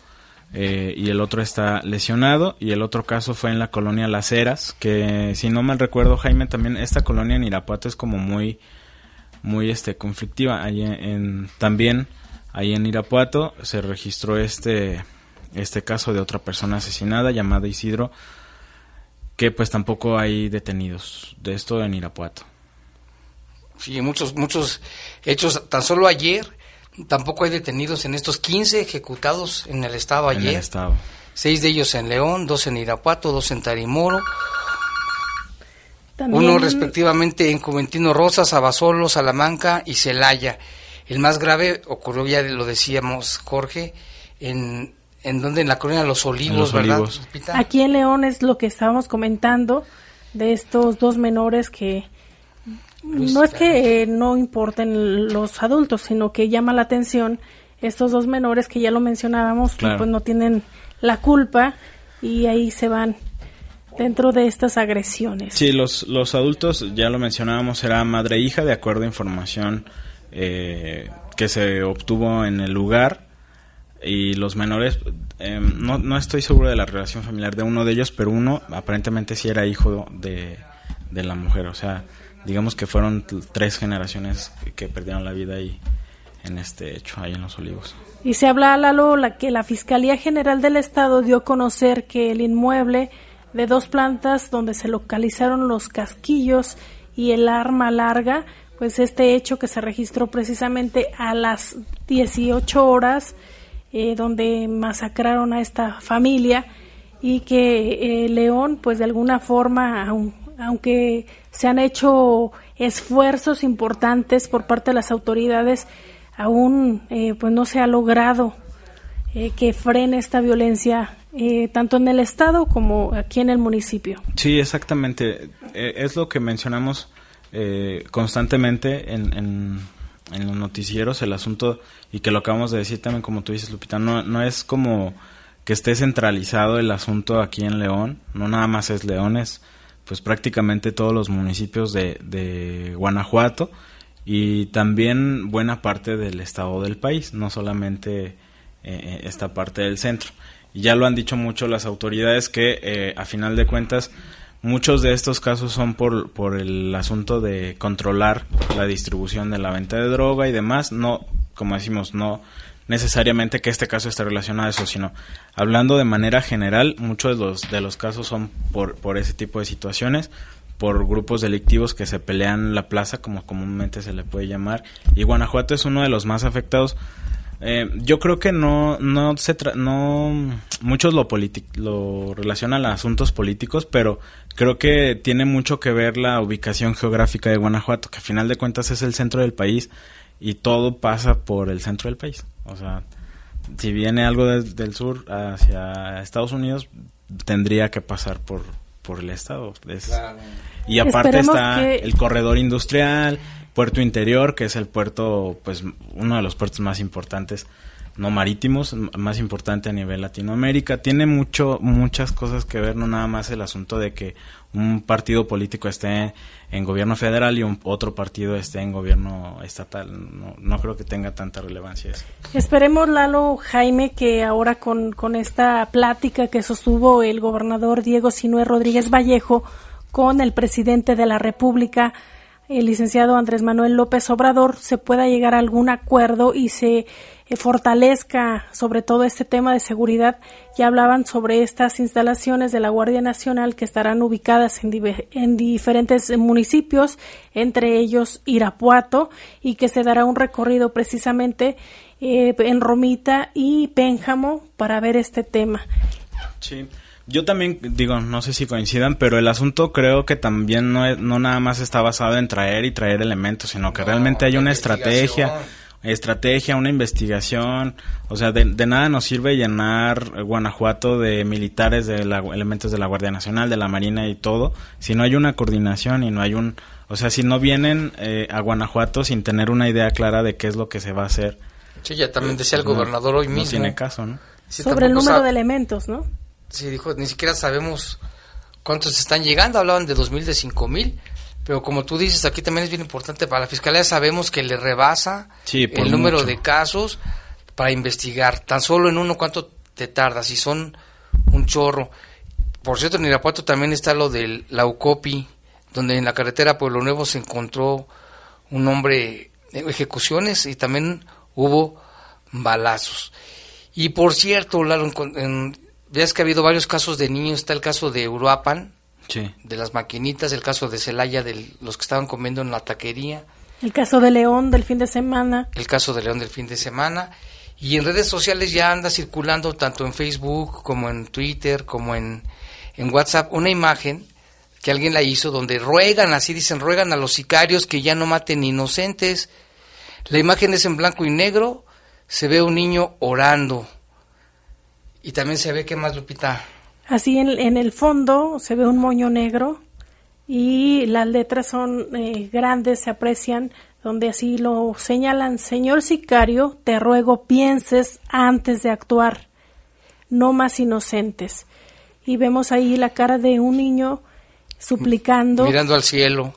eh, 0.54 0.92
y 0.96 1.08
el 1.08 1.20
otro 1.20 1.40
está 1.40 1.80
lesionado 1.82 2.56
y 2.60 2.72
el 2.72 2.82
otro 2.82 3.04
caso 3.04 3.34
fue 3.34 3.50
en 3.50 3.58
la 3.58 3.70
colonia 3.70 4.06
Las 4.06 4.32
Heras 4.32 4.76
que 4.78 5.34
si 5.34 5.48
no 5.48 5.62
mal 5.62 5.78
recuerdo 5.78 6.18
Jaime 6.18 6.46
también 6.46 6.76
esta 6.76 7.02
colonia 7.02 7.36
en 7.36 7.44
Irapuato 7.44 7.88
es 7.88 7.96
como 7.96 8.18
muy 8.18 8.58
muy 9.42 9.70
este 9.70 9.96
conflictiva. 9.96 10.62
Ahí 10.62 10.82
en, 10.82 11.48
también 11.58 12.06
ahí 12.52 12.74
en 12.74 12.84
Irapuato 12.84 13.54
se 13.62 13.80
registró 13.80 14.36
este 14.36 15.04
este 15.54 15.84
caso 15.84 16.12
de 16.12 16.20
otra 16.20 16.38
persona 16.38 16.76
asesinada 16.76 17.30
llamada 17.30 17.66
Isidro 17.66 18.12
que 19.42 19.50
pues 19.50 19.70
tampoco 19.70 20.18
hay 20.18 20.48
detenidos 20.48 21.36
de 21.40 21.54
esto 21.54 21.82
en 21.82 21.94
Irapuato 21.94 22.42
sí 23.76 24.00
muchos 24.00 24.34
muchos 24.34 24.80
hechos 25.24 25.68
tan 25.68 25.82
solo 25.82 26.06
ayer 26.06 26.46
Tampoco 27.08 27.44
hay 27.44 27.50
detenidos 27.50 28.04
en 28.04 28.14
estos 28.14 28.38
15 28.38 28.80
ejecutados 28.80 29.64
en 29.66 29.82
el 29.82 29.94
estado 29.94 30.28
ayer. 30.28 30.42
En 30.42 30.48
el 30.50 30.56
estado. 30.56 30.94
Seis 31.32 31.62
de 31.62 31.68
ellos 31.68 31.94
en 31.94 32.10
León, 32.10 32.46
dos 32.46 32.66
en 32.66 32.76
Irapuato, 32.76 33.32
dos 33.32 33.50
en 33.50 33.62
Tarimoro. 33.62 34.20
Uno 36.18 36.58
respectivamente 36.58 37.50
en 37.50 37.58
Juventino 37.58 38.12
Rosas, 38.12 38.52
Abasolo, 38.52 39.08
Salamanca 39.08 39.82
y 39.86 39.94
Celaya. 39.94 40.58
El 41.06 41.18
más 41.18 41.38
grave 41.38 41.80
ocurrió, 41.86 42.26
ya 42.26 42.42
lo 42.42 42.66
decíamos, 42.66 43.38
Jorge, 43.38 43.94
en, 44.38 44.94
en 45.22 45.40
donde 45.40 45.60
en 45.60 45.68
la 45.68 45.78
colonia 45.78 46.04
Los 46.04 46.26
Olivos, 46.26 46.72
¿verdad? 46.72 47.02
Aquí 47.54 47.82
en 47.82 47.92
León 47.92 48.24
es 48.24 48.42
lo 48.42 48.58
que 48.58 48.66
estábamos 48.66 49.08
comentando 49.08 49.84
de 50.34 50.52
estos 50.52 50.98
dos 50.98 51.18
menores 51.18 51.70
que 51.70 52.04
no 53.02 53.42
es 53.42 53.52
que 53.52 54.06
no 54.06 54.36
importen 54.36 55.32
los 55.32 55.62
adultos, 55.62 56.02
sino 56.02 56.32
que 56.32 56.48
llama 56.48 56.72
la 56.72 56.82
atención 56.82 57.40
estos 57.80 58.12
dos 58.12 58.26
menores 58.26 58.68
que 58.68 58.80
ya 58.80 58.90
lo 58.90 59.00
mencionábamos, 59.00 59.72
pues 59.76 60.06
no 60.06 60.20
tienen 60.20 60.62
la 61.00 61.16
culpa 61.16 61.74
y 62.20 62.46
ahí 62.46 62.70
se 62.70 62.88
van 62.88 63.16
dentro 63.98 64.32
de 64.32 64.46
estas 64.46 64.78
agresiones. 64.78 65.54
Sí, 65.54 65.72
los, 65.72 66.04
los 66.08 66.34
adultos, 66.34 66.94
ya 66.94 67.10
lo 67.10 67.18
mencionábamos, 67.18 67.82
era 67.84 68.02
madre 68.04 68.36
e 68.36 68.40
hija, 68.40 68.64
de 68.64 68.72
acuerdo 68.72 69.02
a 69.02 69.06
información 69.06 69.84
eh, 70.30 71.10
que 71.36 71.48
se 71.48 71.82
obtuvo 71.82 72.44
en 72.44 72.60
el 72.60 72.72
lugar. 72.72 73.21
Y 74.04 74.34
los 74.34 74.56
menores, 74.56 74.98
em, 75.38 75.80
no, 75.80 75.98
no 75.98 76.16
estoy 76.16 76.42
seguro 76.42 76.68
de 76.68 76.76
la 76.76 76.86
relación 76.86 77.22
familiar 77.22 77.54
de 77.54 77.62
uno 77.62 77.84
de 77.84 77.92
ellos, 77.92 78.10
pero 78.10 78.30
uno 78.30 78.62
aparentemente 78.70 79.36
sí 79.36 79.48
era 79.48 79.66
hijo 79.66 80.06
de, 80.10 80.58
de 81.10 81.22
la 81.22 81.34
mujer. 81.34 81.66
O 81.66 81.74
sea, 81.74 82.04
digamos 82.44 82.74
que 82.74 82.86
fueron 82.86 83.24
tres 83.52 83.78
generaciones 83.78 84.52
que, 84.74 84.88
perdieron 84.88 85.24
la 85.24 85.32
vida 85.32 85.54
ahí 85.54 85.78
en 86.44 86.58
este 86.58 86.96
hecho, 86.96 87.20
ahí 87.20 87.32
en 87.32 87.42
Los 87.42 87.58
Olivos. 87.58 87.94
Y 88.24 88.34
se 88.34 88.46
habla, 88.46 88.76
Lalo, 88.76 89.16
la, 89.16 89.36
que 89.36 89.50
la 89.50 89.62
Fiscalía 89.62 90.16
General 90.16 90.60
del 90.60 90.76
Estado 90.76 91.22
dio 91.22 91.38
a 91.38 91.44
conocer 91.44 92.06
que 92.06 92.32
el 92.32 92.40
inmueble 92.40 93.10
de 93.52 93.66
dos 93.66 93.86
plantas 93.86 94.50
donde 94.50 94.74
se 94.74 94.88
localizaron 94.88 95.68
los 95.68 95.88
casquillos 95.88 96.76
y 97.14 97.32
el 97.32 97.48
arma 97.48 97.90
larga, 97.90 98.46
pues 98.78 98.98
este 98.98 99.34
hecho 99.34 99.58
que 99.58 99.68
se 99.68 99.80
registró 99.80 100.28
precisamente 100.28 101.08
a 101.18 101.34
las 101.34 101.76
18 102.08 102.86
horas, 102.86 103.36
eh, 103.92 104.14
donde 104.14 104.68
masacraron 104.68 105.52
a 105.52 105.60
esta 105.60 106.00
familia 106.00 106.66
y 107.20 107.40
que 107.40 108.24
eh, 108.24 108.28
León, 108.28 108.78
pues 108.82 108.98
de 108.98 109.04
alguna 109.04 109.38
forma, 109.38 110.06
aunque 110.58 111.26
se 111.50 111.68
han 111.68 111.78
hecho 111.78 112.52
esfuerzos 112.76 113.62
importantes 113.62 114.48
por 114.48 114.66
parte 114.66 114.90
de 114.90 114.94
las 114.94 115.10
autoridades, 115.10 115.86
aún 116.36 117.02
eh, 117.10 117.34
pues 117.34 117.52
no 117.52 117.64
se 117.64 117.80
ha 117.80 117.86
logrado 117.86 118.54
eh, 119.34 119.50
que 119.56 119.72
frene 119.72 120.18
esta 120.18 120.42
violencia 120.42 121.16
eh, 121.32 121.68
tanto 121.68 121.96
en 121.96 122.06
el 122.08 122.20
estado 122.20 122.66
como 122.66 123.14
aquí 123.14 123.40
en 123.40 123.48
el 123.48 123.56
municipio. 123.56 124.20
Sí, 124.36 124.60
exactamente. 124.60 125.48
es 125.72 126.16
lo 126.16 126.28
que 126.28 126.38
mencionamos 126.38 127.08
eh, 127.50 128.04
constantemente 128.10 129.14
en, 129.14 129.32
en, 129.32 129.80
en, 130.30 130.46
los 130.46 130.56
noticieros 130.56 131.22
el 131.22 131.32
asunto, 131.32 131.80
y 132.12 132.20
que 132.20 132.30
lo 132.30 132.38
acabamos 132.38 132.70
de 132.70 132.78
decir 132.78 133.00
también, 133.00 133.22
como 133.22 133.42
tú 133.42 133.52
dices, 133.52 133.70
Lupita, 133.70 133.98
no, 133.98 134.22
no 134.22 134.42
es 134.42 134.64
como 134.64 135.14
que 135.64 135.72
esté 135.72 135.94
centralizado 135.94 136.78
el 136.78 136.90
asunto 136.90 137.40
aquí 137.40 137.64
en 137.64 137.78
León, 137.78 138.18
no 138.34 138.48
nada 138.48 138.66
más 138.66 138.90
es 138.90 139.04
León, 139.04 139.36
es 139.36 139.62
pues 140.04 140.20
prácticamente 140.20 140.92
todos 140.92 141.12
los 141.12 141.28
municipios 141.28 141.92
de, 141.92 142.18
de 142.22 142.94
Guanajuato 142.96 143.70
y 144.24 144.66
también 144.66 145.50
buena 145.50 145.82
parte 145.82 146.16
del 146.16 146.40
estado 146.40 146.82
del 146.82 146.96
país, 146.96 147.34
no 147.34 147.50
solamente 147.50 148.36
eh, 148.84 149.20
esta 149.24 149.54
parte 149.54 149.82
del 149.82 149.98
centro. 149.98 150.30
Y 150.74 150.82
ya 150.82 150.96
lo 150.96 151.06
han 151.06 151.14
dicho 151.14 151.36
mucho 151.36 151.68
las 151.68 151.86
autoridades 151.86 152.48
que 152.48 152.78
eh, 152.82 153.14
a 153.16 153.24
final 153.24 153.56
de 153.56 153.66
cuentas 153.66 154.10
muchos 154.62 155.02
de 155.02 155.12
estos 155.12 155.40
casos 155.40 155.72
son 155.72 155.94
por, 155.94 156.30
por 156.30 156.58
el 156.58 156.94
asunto 156.94 157.40
de 157.40 157.76
controlar 157.78 158.44
la 158.76 158.86
distribución 158.86 159.50
de 159.50 159.58
la 159.58 159.70
venta 159.70 159.96
de 159.96 160.08
droga 160.08 160.48
y 160.48 160.52
demás, 160.52 160.92
no, 160.92 161.26
como 161.54 161.74
decimos, 161.74 162.14
no 162.14 162.40
necesariamente 162.88 163.60
que 163.60 163.70
este 163.70 163.88
caso 163.88 164.08
esté 164.08 164.24
relacionado 164.24 164.68
a 164.68 164.70
eso, 164.70 164.86
sino 164.86 165.12
hablando 165.54 165.96
de 165.96 166.04
manera 166.04 166.42
general, 166.42 166.96
muchos 166.98 167.38
de 167.38 167.44
los, 167.44 167.70
de 167.70 167.80
los 167.80 167.96
casos 167.96 168.26
son 168.26 168.50
por, 168.72 168.96
por 168.96 169.18
ese 169.18 169.32
tipo 169.32 169.58
de 169.60 169.64
situaciones, 169.64 170.30
por 170.78 171.06
grupos 171.06 171.40
delictivos 171.40 171.94
que 171.94 172.06
se 172.06 172.18
pelean 172.18 172.74
la 172.74 172.88
plaza, 172.88 173.18
como 173.18 173.46
comúnmente 173.46 174.02
se 174.02 174.12
le 174.12 174.24
puede 174.24 174.48
llamar, 174.48 174.82
y 175.14 175.22
Guanajuato 175.22 175.74
es 175.74 175.84
uno 175.84 176.02
de 176.02 176.08
los 176.08 176.26
más 176.26 176.44
afectados. 176.44 176.96
Eh, 177.64 177.88
yo 177.98 178.18
creo 178.18 178.40
que 178.40 178.50
no, 178.50 178.98
no 178.98 179.36
se 179.36 179.56
no 179.76 180.58
muchos 180.80 181.14
lo, 181.14 181.28
lo 181.76 182.34
relacionan 182.34 182.84
a 182.84 182.92
asuntos 182.92 183.30
políticos, 183.30 183.86
pero 183.86 184.18
creo 184.56 184.78
que 184.78 185.14
tiene 185.14 185.44
mucho 185.44 185.78
que 185.78 185.92
ver 185.92 186.16
la 186.16 186.40
ubicación 186.40 186.96
geográfica 186.96 187.50
de 187.50 187.58
Guanajuato, 187.58 188.10
que 188.10 188.18
a 188.18 188.20
final 188.20 188.48
de 188.48 188.56
cuentas 188.56 188.90
es 188.90 189.02
el 189.02 189.14
centro 189.14 189.42
del 189.42 189.52
país 189.52 189.90
y 190.40 190.54
todo 190.54 190.98
pasa 190.98 191.38
por 191.38 191.70
el 191.70 191.80
centro 191.80 192.10
del 192.10 192.16
país. 192.16 192.44
O 192.64 192.74
sea, 192.74 193.04
si 193.78 193.92
viene 193.92 194.24
algo 194.24 194.44
del 194.46 194.94
sur 194.94 195.24
hacia 195.30 196.20
Estados 196.20 196.50
Unidos, 196.50 196.88
tendría 197.44 197.92
que 197.92 198.00
pasar 198.00 198.40
por, 198.40 198.62
por 199.02 199.20
el 199.20 199.30
estado. 199.30 199.72
Y 200.88 200.98
aparte 200.98 201.38
está 201.38 201.94
el 201.94 202.14
corredor 202.16 202.58
industrial, 202.58 203.38
puerto 203.74 204.00
interior, 204.00 204.54
que 204.54 204.64
es 204.64 204.76
el 204.76 204.86
puerto, 204.86 205.58
pues 205.64 205.84
uno 206.14 206.36
de 206.36 206.42
los 206.42 206.54
puertos 206.54 206.80
más 206.80 207.00
importantes 207.00 207.66
no 208.16 208.30
marítimos, 208.30 208.94
más 209.16 209.38
importante 209.38 209.88
a 209.88 209.92
nivel 209.92 210.20
Latinoamérica. 210.20 210.98
Tiene 210.98 211.26
mucho, 211.26 211.78
muchas 211.80 212.32
cosas 212.32 212.64
que 212.64 212.80
ver, 212.80 212.94
no 212.94 213.06
nada 213.06 213.26
más 213.26 213.50
el 213.50 213.62
asunto 213.62 213.98
de 213.98 214.12
que 214.12 214.34
un 214.74 215.02
partido 215.02 215.46
político 215.46 215.88
esté 215.88 216.34
en 216.70 216.84
gobierno 216.84 217.16
federal 217.16 217.58
y 217.58 217.62
un 217.62 217.78
otro 217.84 218.14
partido 218.14 218.56
esté 218.56 218.80
en 218.80 218.92
gobierno 218.92 219.60
estatal. 219.62 220.10
No, 220.12 220.54
no 220.58 220.78
creo 220.78 220.96
que 220.96 221.04
tenga 221.04 221.34
tanta 221.34 221.62
relevancia 221.62 222.10
eso. 222.10 222.24
Esperemos, 222.54 223.08
Lalo 223.08 223.56
Jaime, 223.56 224.12
que 224.12 224.44
ahora 224.44 224.74
con, 224.74 225.12
con 225.12 225.34
esta 225.34 225.86
plática 225.90 226.48
que 226.48 226.62
sostuvo 226.62 227.22
el 227.22 227.40
gobernador 227.40 228.02
Diego 228.02 228.30
Sinué 228.30 228.64
Rodríguez 228.64 229.10
Vallejo 229.10 229.64
con 230.10 230.42
el 230.42 230.52
presidente 230.52 231.16
de 231.16 231.24
la 231.24 231.38
República, 231.38 232.12
el 232.68 232.86
licenciado 232.86 233.36
Andrés 233.36 233.62
Manuel 233.62 233.94
López 233.94 234.28
Obrador, 234.30 234.76
se 234.76 234.98
pueda 234.98 235.28
llegar 235.28 235.54
a 235.54 235.58
algún 235.58 235.88
acuerdo 235.88 236.54
y 236.54 236.68
se 236.68 237.06
eh, 237.46 237.56
fortalezca 237.56 238.66
sobre 238.72 239.02
todo 239.02 239.24
este 239.24 239.44
tema 239.44 239.72
de 239.72 239.80
seguridad. 239.80 240.38
Ya 240.76 240.86
hablaban 240.86 241.26
sobre 241.26 241.62
estas 241.62 242.00
instalaciones 242.00 242.72
de 242.72 242.80
la 242.80 242.88
Guardia 242.88 243.20
Nacional 243.20 243.74
que 243.74 243.84
estarán 243.84 244.22
ubicadas 244.22 244.82
en, 244.84 244.92
en 245.32 245.56
diferentes 245.56 246.36
municipios, 246.38 247.18
entre 247.52 247.98
ellos 247.98 248.40
Irapuato, 248.46 249.30
y 249.60 249.74
que 249.74 249.88
se 249.88 250.02
dará 250.02 250.24
un 250.24 250.36
recorrido 250.36 250.92
precisamente 250.92 251.76
eh, 252.20 252.54
en 252.58 252.80
Romita 252.80 253.50
y 253.52 253.88
Pénjamo 253.88 254.64
para 254.76 255.00
ver 255.00 255.16
este 255.16 255.42
tema. 255.42 255.82
Sí. 256.60 256.86
Yo 257.26 257.44
también 257.44 257.78
digo, 257.80 258.20
no 258.20 258.42
sé 258.42 258.52
si 258.52 258.66
coincidan, 258.66 259.14
pero 259.14 259.38
el 259.38 259.46
asunto 259.46 259.92
creo 259.92 260.26
que 260.26 260.34
también 260.34 260.92
no, 260.92 261.14
no 261.16 261.38
nada 261.38 261.60
más 261.60 261.78
está 261.78 262.02
basado 262.02 262.36
en 262.36 262.48
traer 262.48 262.84
y 262.84 262.90
traer 262.90 263.22
elementos, 263.22 263.70
sino 263.70 263.92
que 263.92 264.04
realmente 264.04 264.44
hay 264.44 264.56
una 264.56 264.72
estrategia, 264.72 265.60
estrategia, 266.02 266.74
una 266.74 266.88
investigación. 266.88 267.94
O 268.28 268.36
sea, 268.36 268.50
de, 268.50 268.64
nada 268.64 269.08
nos 269.08 269.24
sirve 269.24 269.56
llenar 269.56 270.42
Guanajuato 270.42 271.20
de 271.20 271.44
militares, 271.44 272.06
de 272.06 272.16
elementos 272.16 272.90
de 272.90 272.98
la 272.98 273.06
Guardia 273.06 273.30
Nacional, 273.30 273.70
de 273.70 273.76
la 273.76 273.86
Marina 273.86 274.26
y 274.26 274.34
todo, 274.34 274.74
si 274.98 275.14
no 275.14 275.22
hay 275.22 275.36
una 275.36 275.52
coordinación 275.54 276.24
y 276.24 276.30
no 276.30 276.40
hay 276.40 276.54
un... 276.54 276.74
O 277.08 277.16
sea, 277.16 277.30
si 277.30 277.42
no 277.42 277.60
vienen 277.60 278.12
eh, 278.16 278.48
a 278.50 278.60
Guanajuato 278.60 279.22
sin 279.22 279.42
tener 279.42 279.70
una 279.70 279.88
idea 279.88 280.10
clara 280.10 280.42
de 280.42 280.56
qué 280.56 280.66
es 280.66 280.76
lo 280.76 280.88
que 280.88 280.98
se 280.98 281.12
va 281.12 281.24
a 281.24 281.26
hacer. 281.26 281.58
Sí, 282.02 282.16
ya 282.16 282.32
también 282.32 282.56
decía 282.56 282.78
el 282.78 282.84
gobernador 282.84 283.36
hoy 283.36 283.48
mismo. 283.48 283.64
No 283.64 283.70
tiene 283.70 283.94
caso, 283.94 284.26
¿no? 284.26 284.38
Sobre 284.68 285.06
el 285.06 285.12
número 285.12 285.42
de 285.42 285.50
elementos, 285.50 286.08
¿no? 286.08 286.24
Sí, 286.72 286.88
dijo, 286.88 287.12
ni 287.12 287.26
siquiera 287.26 287.54
sabemos 287.54 288.18
cuántos 288.82 289.18
están 289.18 289.44
llegando, 289.44 289.78
hablaban 289.78 290.06
de 290.06 290.16
2.000, 290.16 290.44
de 290.44 290.52
5.000, 290.52 291.18
pero 291.64 291.82
como 291.82 292.04
tú 292.06 292.16
dices, 292.16 292.46
aquí 292.46 292.62
también 292.62 292.84
es 292.84 292.90
bien 292.90 293.02
importante, 293.02 293.46
para 293.46 293.60
la 293.60 293.66
Fiscalía 293.66 294.02
sabemos 294.04 294.50
que 294.50 294.62
le 294.62 294.78
rebasa 294.78 295.48
el 295.70 296.10
número 296.10 296.42
de 296.44 296.60
casos 296.62 297.18
para 297.74 297.92
investigar, 297.92 298.60
tan 298.60 298.80
solo 298.80 299.10
en 299.10 299.18
uno 299.18 299.36
cuánto 299.36 299.70
te 299.94 300.08
tarda, 300.08 300.42
si 300.42 300.56
son 300.56 300.96
un 301.52 301.66
chorro. 301.66 302.10
Por 302.82 302.98
cierto, 302.98 303.18
en 303.18 303.26
Irapuato 303.26 303.64
también 303.64 303.92
está 303.92 304.14
lo 304.14 304.30
del 304.30 304.64
Laucopi, 304.70 305.46
donde 305.92 306.16
en 306.16 306.24
la 306.24 306.32
carretera 306.32 306.78
Pueblo 306.78 307.02
Nuevo 307.02 307.26
se 307.26 307.36
encontró 307.36 308.08
un 308.70 308.88
hombre 308.88 309.50
ejecuciones 309.72 310.64
y 310.64 310.74
también 310.74 311.26
hubo 311.54 312.00
balazos. 312.50 313.32
Y 313.94 314.10
por 314.10 314.34
cierto, 314.34 314.84
Lalo, 314.84 315.10
en, 315.36 315.76
Veas 316.12 316.34
que 316.34 316.42
ha 316.42 316.44
habido 316.44 316.62
varios 316.62 316.86
casos 316.86 317.16
de 317.16 317.30
niños, 317.30 317.60
está 317.60 317.72
el 317.72 317.80
caso 317.80 318.10
de 318.10 318.28
Uruapan, 318.28 318.92
de 319.64 319.76
las 319.76 319.94
maquinitas, 319.94 320.52
el 320.52 320.62
caso 320.62 320.88
de 320.88 320.98
Celaya, 320.98 321.42
de 321.42 321.70
los 321.80 321.96
que 321.96 322.02
estaban 322.02 322.26
comiendo 322.26 322.60
en 322.60 322.70
la 322.70 322.80
taquería. 322.80 323.46
El 323.80 323.94
caso 323.94 324.20
de 324.20 324.30
León 324.30 324.70
del 324.70 324.84
fin 324.84 324.98
de 324.98 325.06
semana. 325.06 325.70
El 325.74 325.86
caso 325.86 326.12
de 326.12 326.22
León 326.22 326.38
del 326.38 326.50
fin 326.50 326.66
de 326.66 326.76
semana. 326.76 327.30
Y 327.78 327.96
en 327.96 328.04
redes 328.04 328.28
sociales 328.28 328.72
ya 328.72 328.92
anda 328.92 329.08
circulando, 329.08 329.72
tanto 329.74 330.04
en 330.04 330.12
Facebook 330.12 330.82
como 330.82 331.08
en 331.08 331.28
Twitter, 331.28 331.86
como 331.86 332.14
en, 332.14 332.42
en 332.94 333.12
WhatsApp, 333.12 333.50
una 333.54 333.70
imagen 333.70 334.26
que 334.82 334.90
alguien 334.90 335.14
la 335.14 335.22
hizo 335.22 335.50
donde 335.50 335.78
ruegan, 335.78 336.34
así 336.34 336.52
dicen, 336.52 336.78
ruegan 336.78 337.14
a 337.14 337.16
los 337.16 337.32
sicarios 337.32 337.86
que 337.86 338.02
ya 338.02 338.14
no 338.14 338.26
maten 338.26 338.62
inocentes. 338.64 339.48
La 340.26 340.38
imagen 340.38 340.74
es 340.74 340.84
en 340.84 340.96
blanco 340.98 341.24
y 341.24 341.30
negro, 341.30 341.86
se 342.28 342.48
ve 342.48 342.60
un 342.60 342.74
niño 342.74 343.16
orando 343.20 343.88
y 345.22 345.32
también 345.32 345.58
se 345.58 345.72
ve, 345.72 345.84
¿qué 345.84 345.96
más, 345.96 346.14
Lupita? 346.16 346.64
Así 347.06 347.38
en, 347.38 347.48
en 347.48 347.76
el 347.76 347.92
fondo 347.92 348.58
se 348.58 348.74
ve 348.74 348.86
un 348.86 348.98
moño 348.98 349.30
negro 349.30 349.80
y 350.46 351.06
las 351.06 351.26
letras 351.26 351.68
son 351.68 352.14
eh, 352.14 352.50
grandes, 352.52 353.00
se 353.00 353.10
aprecian, 353.10 353.72
donde 354.02 354.28
así 354.28 354.58
lo 354.58 354.94
señalan, 354.96 355.58
Señor 355.58 356.02
sicario, 356.02 356.78
te 356.84 356.98
ruego 356.98 357.44
pienses 357.44 358.20
antes 358.28 358.82
de 358.82 358.90
actuar, 358.90 359.48
no 360.28 360.52
más 360.52 360.80
inocentes. 360.80 361.66
Y 362.26 362.36
vemos 362.36 362.72
ahí 362.72 362.96
la 362.96 363.10
cara 363.10 363.38
de 363.38 363.60
un 363.60 363.76
niño 363.76 364.22
suplicando. 364.78 365.64
Mirando 365.64 365.94
al 365.94 366.02
cielo. 366.02 366.54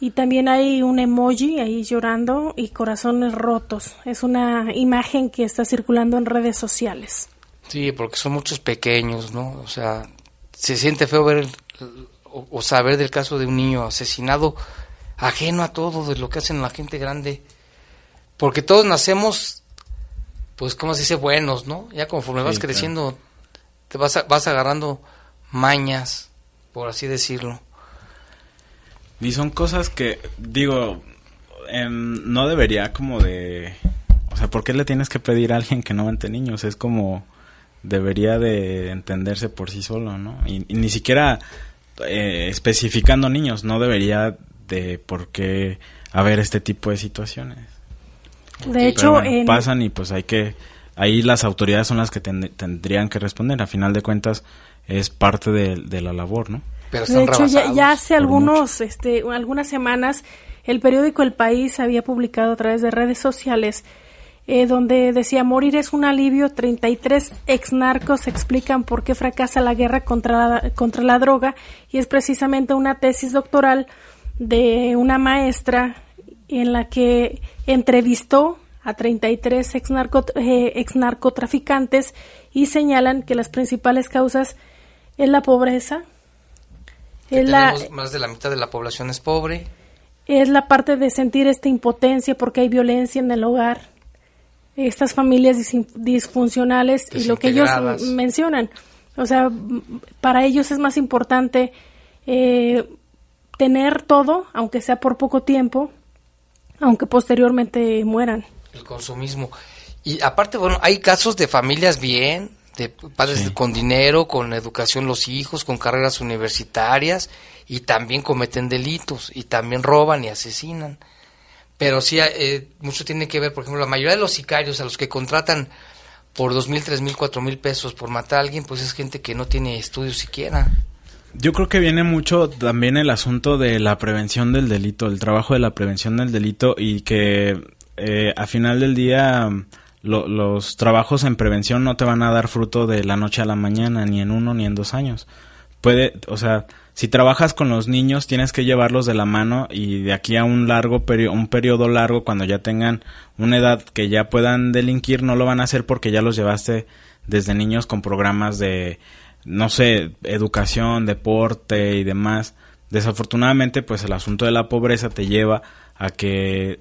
Y 0.00 0.10
también 0.12 0.48
hay 0.48 0.82
un 0.82 0.98
emoji 0.98 1.60
ahí 1.60 1.84
llorando 1.84 2.54
y 2.56 2.68
corazones 2.68 3.34
rotos. 3.34 3.94
Es 4.04 4.22
una 4.22 4.74
imagen 4.74 5.30
que 5.30 5.44
está 5.44 5.64
circulando 5.64 6.18
en 6.18 6.26
redes 6.26 6.56
sociales. 6.56 7.28
Sí, 7.68 7.92
porque 7.92 8.16
son 8.16 8.32
muchos 8.32 8.58
pequeños, 8.58 9.32
¿no? 9.32 9.60
O 9.62 9.68
sea, 9.68 10.08
se 10.52 10.76
siente 10.76 11.06
feo 11.06 11.24
ver 11.24 11.46
o, 12.24 12.62
saber 12.62 12.96
del 12.96 13.10
caso 13.10 13.38
de 13.38 13.46
un 13.46 13.56
niño 13.56 13.84
asesinado 13.84 14.56
ajeno 15.16 15.62
a 15.62 15.72
todo 15.72 16.06
de 16.06 16.18
lo 16.18 16.28
que 16.28 16.38
hacen 16.38 16.62
la 16.62 16.70
gente 16.70 16.98
grande. 16.98 17.42
Porque 18.36 18.62
todos 18.62 18.84
nacemos, 18.84 19.62
pues, 20.56 20.74
¿cómo 20.74 20.94
se 20.94 21.00
dice? 21.00 21.14
Buenos, 21.14 21.66
¿no? 21.66 21.88
Ya 21.92 22.08
conforme 22.08 22.42
vas 22.42 22.58
creciendo, 22.58 23.16
te 23.88 23.98
vas, 23.98 24.24
vas 24.28 24.46
agarrando 24.46 25.00
mañas, 25.50 26.30
por 26.72 26.88
así 26.88 27.06
decirlo. 27.06 27.60
Y 29.20 29.32
son 29.32 29.50
cosas 29.50 29.88
que, 29.88 30.18
digo, 30.38 31.02
no 31.90 32.48
debería 32.48 32.92
como 32.92 33.20
de... 33.20 33.74
O 34.32 34.36
sea, 34.36 34.48
¿por 34.48 34.64
qué 34.64 34.72
le 34.72 34.84
tienes 34.84 35.08
que 35.08 35.20
pedir 35.20 35.52
a 35.52 35.56
alguien 35.56 35.82
que 35.82 35.94
no 35.94 36.06
mate 36.06 36.28
niños? 36.28 36.64
Es 36.64 36.74
como 36.74 37.24
debería 37.82 38.38
de 38.38 38.90
entenderse 38.90 39.48
por 39.48 39.70
sí 39.70 39.82
solo, 39.82 40.18
¿no? 40.18 40.38
Y, 40.46 40.60
ni 40.68 40.88
siquiera 40.88 41.38
eh, 42.06 42.48
especificando 42.48 43.28
niños, 43.28 43.64
no 43.64 43.78
debería 43.78 44.36
de 44.68 44.98
por 44.98 45.28
qué 45.28 45.78
haber 46.12 46.38
este 46.38 46.60
tipo 46.60 46.90
de 46.90 46.96
situaciones. 46.96 47.58
De 48.66 48.88
hecho, 48.88 49.20
pasan 49.46 49.82
y 49.82 49.88
pues 49.88 50.12
hay 50.12 50.22
que, 50.22 50.54
ahí 50.94 51.22
las 51.22 51.44
autoridades 51.44 51.88
son 51.88 51.96
las 51.96 52.10
que 52.10 52.20
tendrían 52.20 53.08
que 53.08 53.18
responder, 53.18 53.60
a 53.60 53.66
final 53.66 53.92
de 53.92 54.02
cuentas 54.02 54.44
es 54.86 55.10
parte 55.10 55.50
de, 55.50 56.00
la 56.00 56.12
labor, 56.12 56.50
¿no? 56.50 56.62
Pero 56.90 57.06
De 57.06 57.24
hecho, 57.24 57.46
ya 57.46 57.90
hace 57.90 58.14
algunos, 58.14 58.80
este, 58.80 59.22
algunas 59.32 59.68
semanas, 59.68 60.24
el 60.64 60.80
periódico 60.80 61.22
El 61.22 61.32
País 61.32 61.80
había 61.80 62.02
publicado 62.02 62.52
a 62.52 62.56
través 62.56 62.82
de 62.82 62.90
redes 62.90 63.18
sociales 63.18 63.84
eh, 64.46 64.66
donde 64.66 65.12
decía 65.12 65.44
morir 65.44 65.76
es 65.76 65.92
un 65.92 66.04
alivio. 66.04 66.50
33 66.50 67.32
ex 67.46 67.72
narcos 67.72 68.26
explican 68.26 68.84
por 68.84 69.04
qué 69.04 69.14
fracasa 69.14 69.60
la 69.60 69.74
guerra 69.74 70.04
contra 70.04 70.48
la, 70.48 70.70
contra 70.70 71.02
la 71.02 71.18
droga 71.18 71.54
y 71.90 71.98
es 71.98 72.06
precisamente 72.06 72.74
una 72.74 72.96
tesis 72.96 73.32
doctoral 73.32 73.86
de 74.38 74.96
una 74.96 75.18
maestra 75.18 75.96
en 76.48 76.72
la 76.72 76.88
que 76.88 77.40
entrevistó 77.66 78.58
a 78.84 78.94
33 78.94 79.74
ex, 79.74 79.90
narco, 79.90 80.24
eh, 80.34 80.72
ex 80.76 80.96
narcotraficantes 80.96 82.14
y 82.52 82.66
señalan 82.66 83.22
que 83.22 83.34
las 83.34 83.48
principales 83.48 84.08
causas 84.08 84.56
es 85.18 85.28
la 85.28 85.42
pobreza, 85.42 86.02
es 87.30 87.48
la, 87.48 87.74
más 87.90 88.12
de 88.12 88.18
la 88.18 88.28
mitad 88.28 88.50
de 88.50 88.56
la 88.56 88.70
población 88.70 89.08
es 89.08 89.20
pobre. 89.20 89.66
es 90.26 90.48
la 90.48 90.68
parte 90.68 90.96
de 90.96 91.10
sentir 91.10 91.46
esta 91.46 91.68
impotencia 91.68 92.34
porque 92.34 92.62
hay 92.62 92.68
violencia 92.68 93.20
en 93.20 93.30
el 93.30 93.44
hogar, 93.44 93.91
estas 94.76 95.14
familias 95.14 95.56
dis- 95.58 95.86
disfuncionales 95.94 97.08
y 97.12 97.24
lo 97.24 97.36
que 97.36 97.48
ellos 97.48 97.68
mencionan. 98.02 98.70
O 99.16 99.26
sea, 99.26 99.50
para 100.20 100.44
ellos 100.44 100.70
es 100.70 100.78
más 100.78 100.96
importante 100.96 101.72
eh, 102.26 102.88
tener 103.58 104.02
todo, 104.02 104.46
aunque 104.54 104.80
sea 104.80 104.96
por 105.00 105.18
poco 105.18 105.42
tiempo, 105.42 105.90
aunque 106.80 107.06
posteriormente 107.06 108.04
mueran. 108.04 108.44
el 108.72 108.84
consumismo. 108.84 109.50
Y 110.02 110.20
aparte, 110.22 110.56
bueno, 110.58 110.78
hay 110.82 110.98
casos 110.98 111.36
de 111.36 111.46
familias 111.46 112.00
bien, 112.00 112.50
de 112.78 112.88
padres 112.88 113.40
Sí. 113.40 113.50
con 113.52 113.72
dinero, 113.74 114.26
con 114.26 114.54
educación 114.54 115.06
los 115.06 115.28
hijos, 115.28 115.64
con 115.64 115.76
carreras 115.76 116.20
universitarias, 116.22 117.28
y 117.68 117.80
también 117.80 118.22
cometen 118.22 118.68
delitos, 118.70 119.30
y 119.34 119.42
también 119.44 119.82
roban 119.82 120.24
y 120.24 120.28
asesinan. 120.28 120.98
Pero 121.84 122.00
sí, 122.00 122.18
eh, 122.20 122.68
mucho 122.80 123.04
tiene 123.04 123.26
que 123.28 123.40
ver, 123.40 123.52
por 123.52 123.64
ejemplo, 123.64 123.80
la 123.80 123.86
mayoría 123.88 124.12
de 124.14 124.20
los 124.20 124.32
sicarios 124.32 124.80
a 124.80 124.84
los 124.84 124.96
que 124.96 125.08
contratan 125.08 125.68
por 126.32 126.54
dos 126.54 126.68
mil, 126.68 126.82
tres 126.82 127.00
mil, 127.00 127.16
cuatro 127.16 127.42
mil 127.42 127.58
pesos 127.58 127.92
por 127.94 128.08
matar 128.08 128.38
a 128.38 128.42
alguien, 128.42 128.64
pues 128.64 128.80
es 128.80 128.92
gente 128.92 129.20
que 129.20 129.34
no 129.34 129.46
tiene 129.46 129.78
estudios 129.78 130.16
siquiera. 130.18 130.70
Yo 131.34 131.52
creo 131.52 131.68
que 131.68 131.80
viene 131.80 132.02
mucho 132.04 132.48
también 132.50 132.96
el 132.96 133.10
asunto 133.10 133.58
de 133.58 133.80
la 133.80 133.98
prevención 133.98 134.52
del 134.52 134.68
delito, 134.68 135.06
el 135.06 135.18
trabajo 135.18 135.54
de 135.54 135.60
la 135.60 135.70
prevención 135.74 136.16
del 136.18 136.30
delito 136.30 136.74
y 136.78 137.00
que 137.00 137.58
eh, 137.96 138.32
a 138.36 138.46
final 138.46 138.80
del 138.80 138.94
día 138.94 139.48
lo- 140.02 140.28
los 140.28 140.76
trabajos 140.76 141.24
en 141.24 141.36
prevención 141.36 141.84
no 141.84 141.96
te 141.96 142.04
van 142.04 142.22
a 142.22 142.30
dar 142.32 142.48
fruto 142.48 142.86
de 142.86 143.02
la 143.04 143.16
noche 143.16 143.42
a 143.42 143.46
la 143.46 143.56
mañana, 143.56 144.04
ni 144.06 144.20
en 144.20 144.30
uno 144.30 144.52
ni 144.54 144.66
en 144.66 144.74
dos 144.74 144.94
años. 144.94 145.26
Puede, 145.80 146.12
o 146.28 146.36
sea, 146.36 146.66
si 146.94 147.08
trabajas 147.08 147.54
con 147.54 147.68
los 147.68 147.88
niños 147.88 148.26
tienes 148.26 148.52
que 148.52 148.64
llevarlos 148.64 149.06
de 149.06 149.14
la 149.14 149.24
mano 149.24 149.66
y 149.70 150.02
de 150.02 150.12
aquí 150.12 150.36
a 150.36 150.44
un 150.44 150.68
largo 150.68 151.06
periodo, 151.06 151.32
un 151.32 151.48
periodo 151.48 151.88
largo 151.88 152.24
cuando 152.24 152.44
ya 152.44 152.58
tengan 152.58 153.02
una 153.38 153.56
edad 153.56 153.82
que 153.82 154.08
ya 154.08 154.28
puedan 154.28 154.72
delinquir 154.72 155.22
no 155.22 155.34
lo 155.36 155.46
van 155.46 155.60
a 155.60 155.64
hacer 155.64 155.86
porque 155.86 156.10
ya 156.10 156.22
los 156.22 156.36
llevaste 156.36 156.86
desde 157.26 157.54
niños 157.54 157.86
con 157.86 158.02
programas 158.02 158.58
de 158.58 158.98
no 159.44 159.68
sé, 159.68 160.12
educación, 160.22 161.06
deporte 161.06 161.96
y 161.96 162.04
demás. 162.04 162.54
Desafortunadamente, 162.90 163.82
pues 163.82 164.04
el 164.04 164.12
asunto 164.12 164.44
de 164.44 164.52
la 164.52 164.68
pobreza 164.68 165.08
te 165.08 165.26
lleva 165.26 165.62
a 165.96 166.10
que 166.10 166.80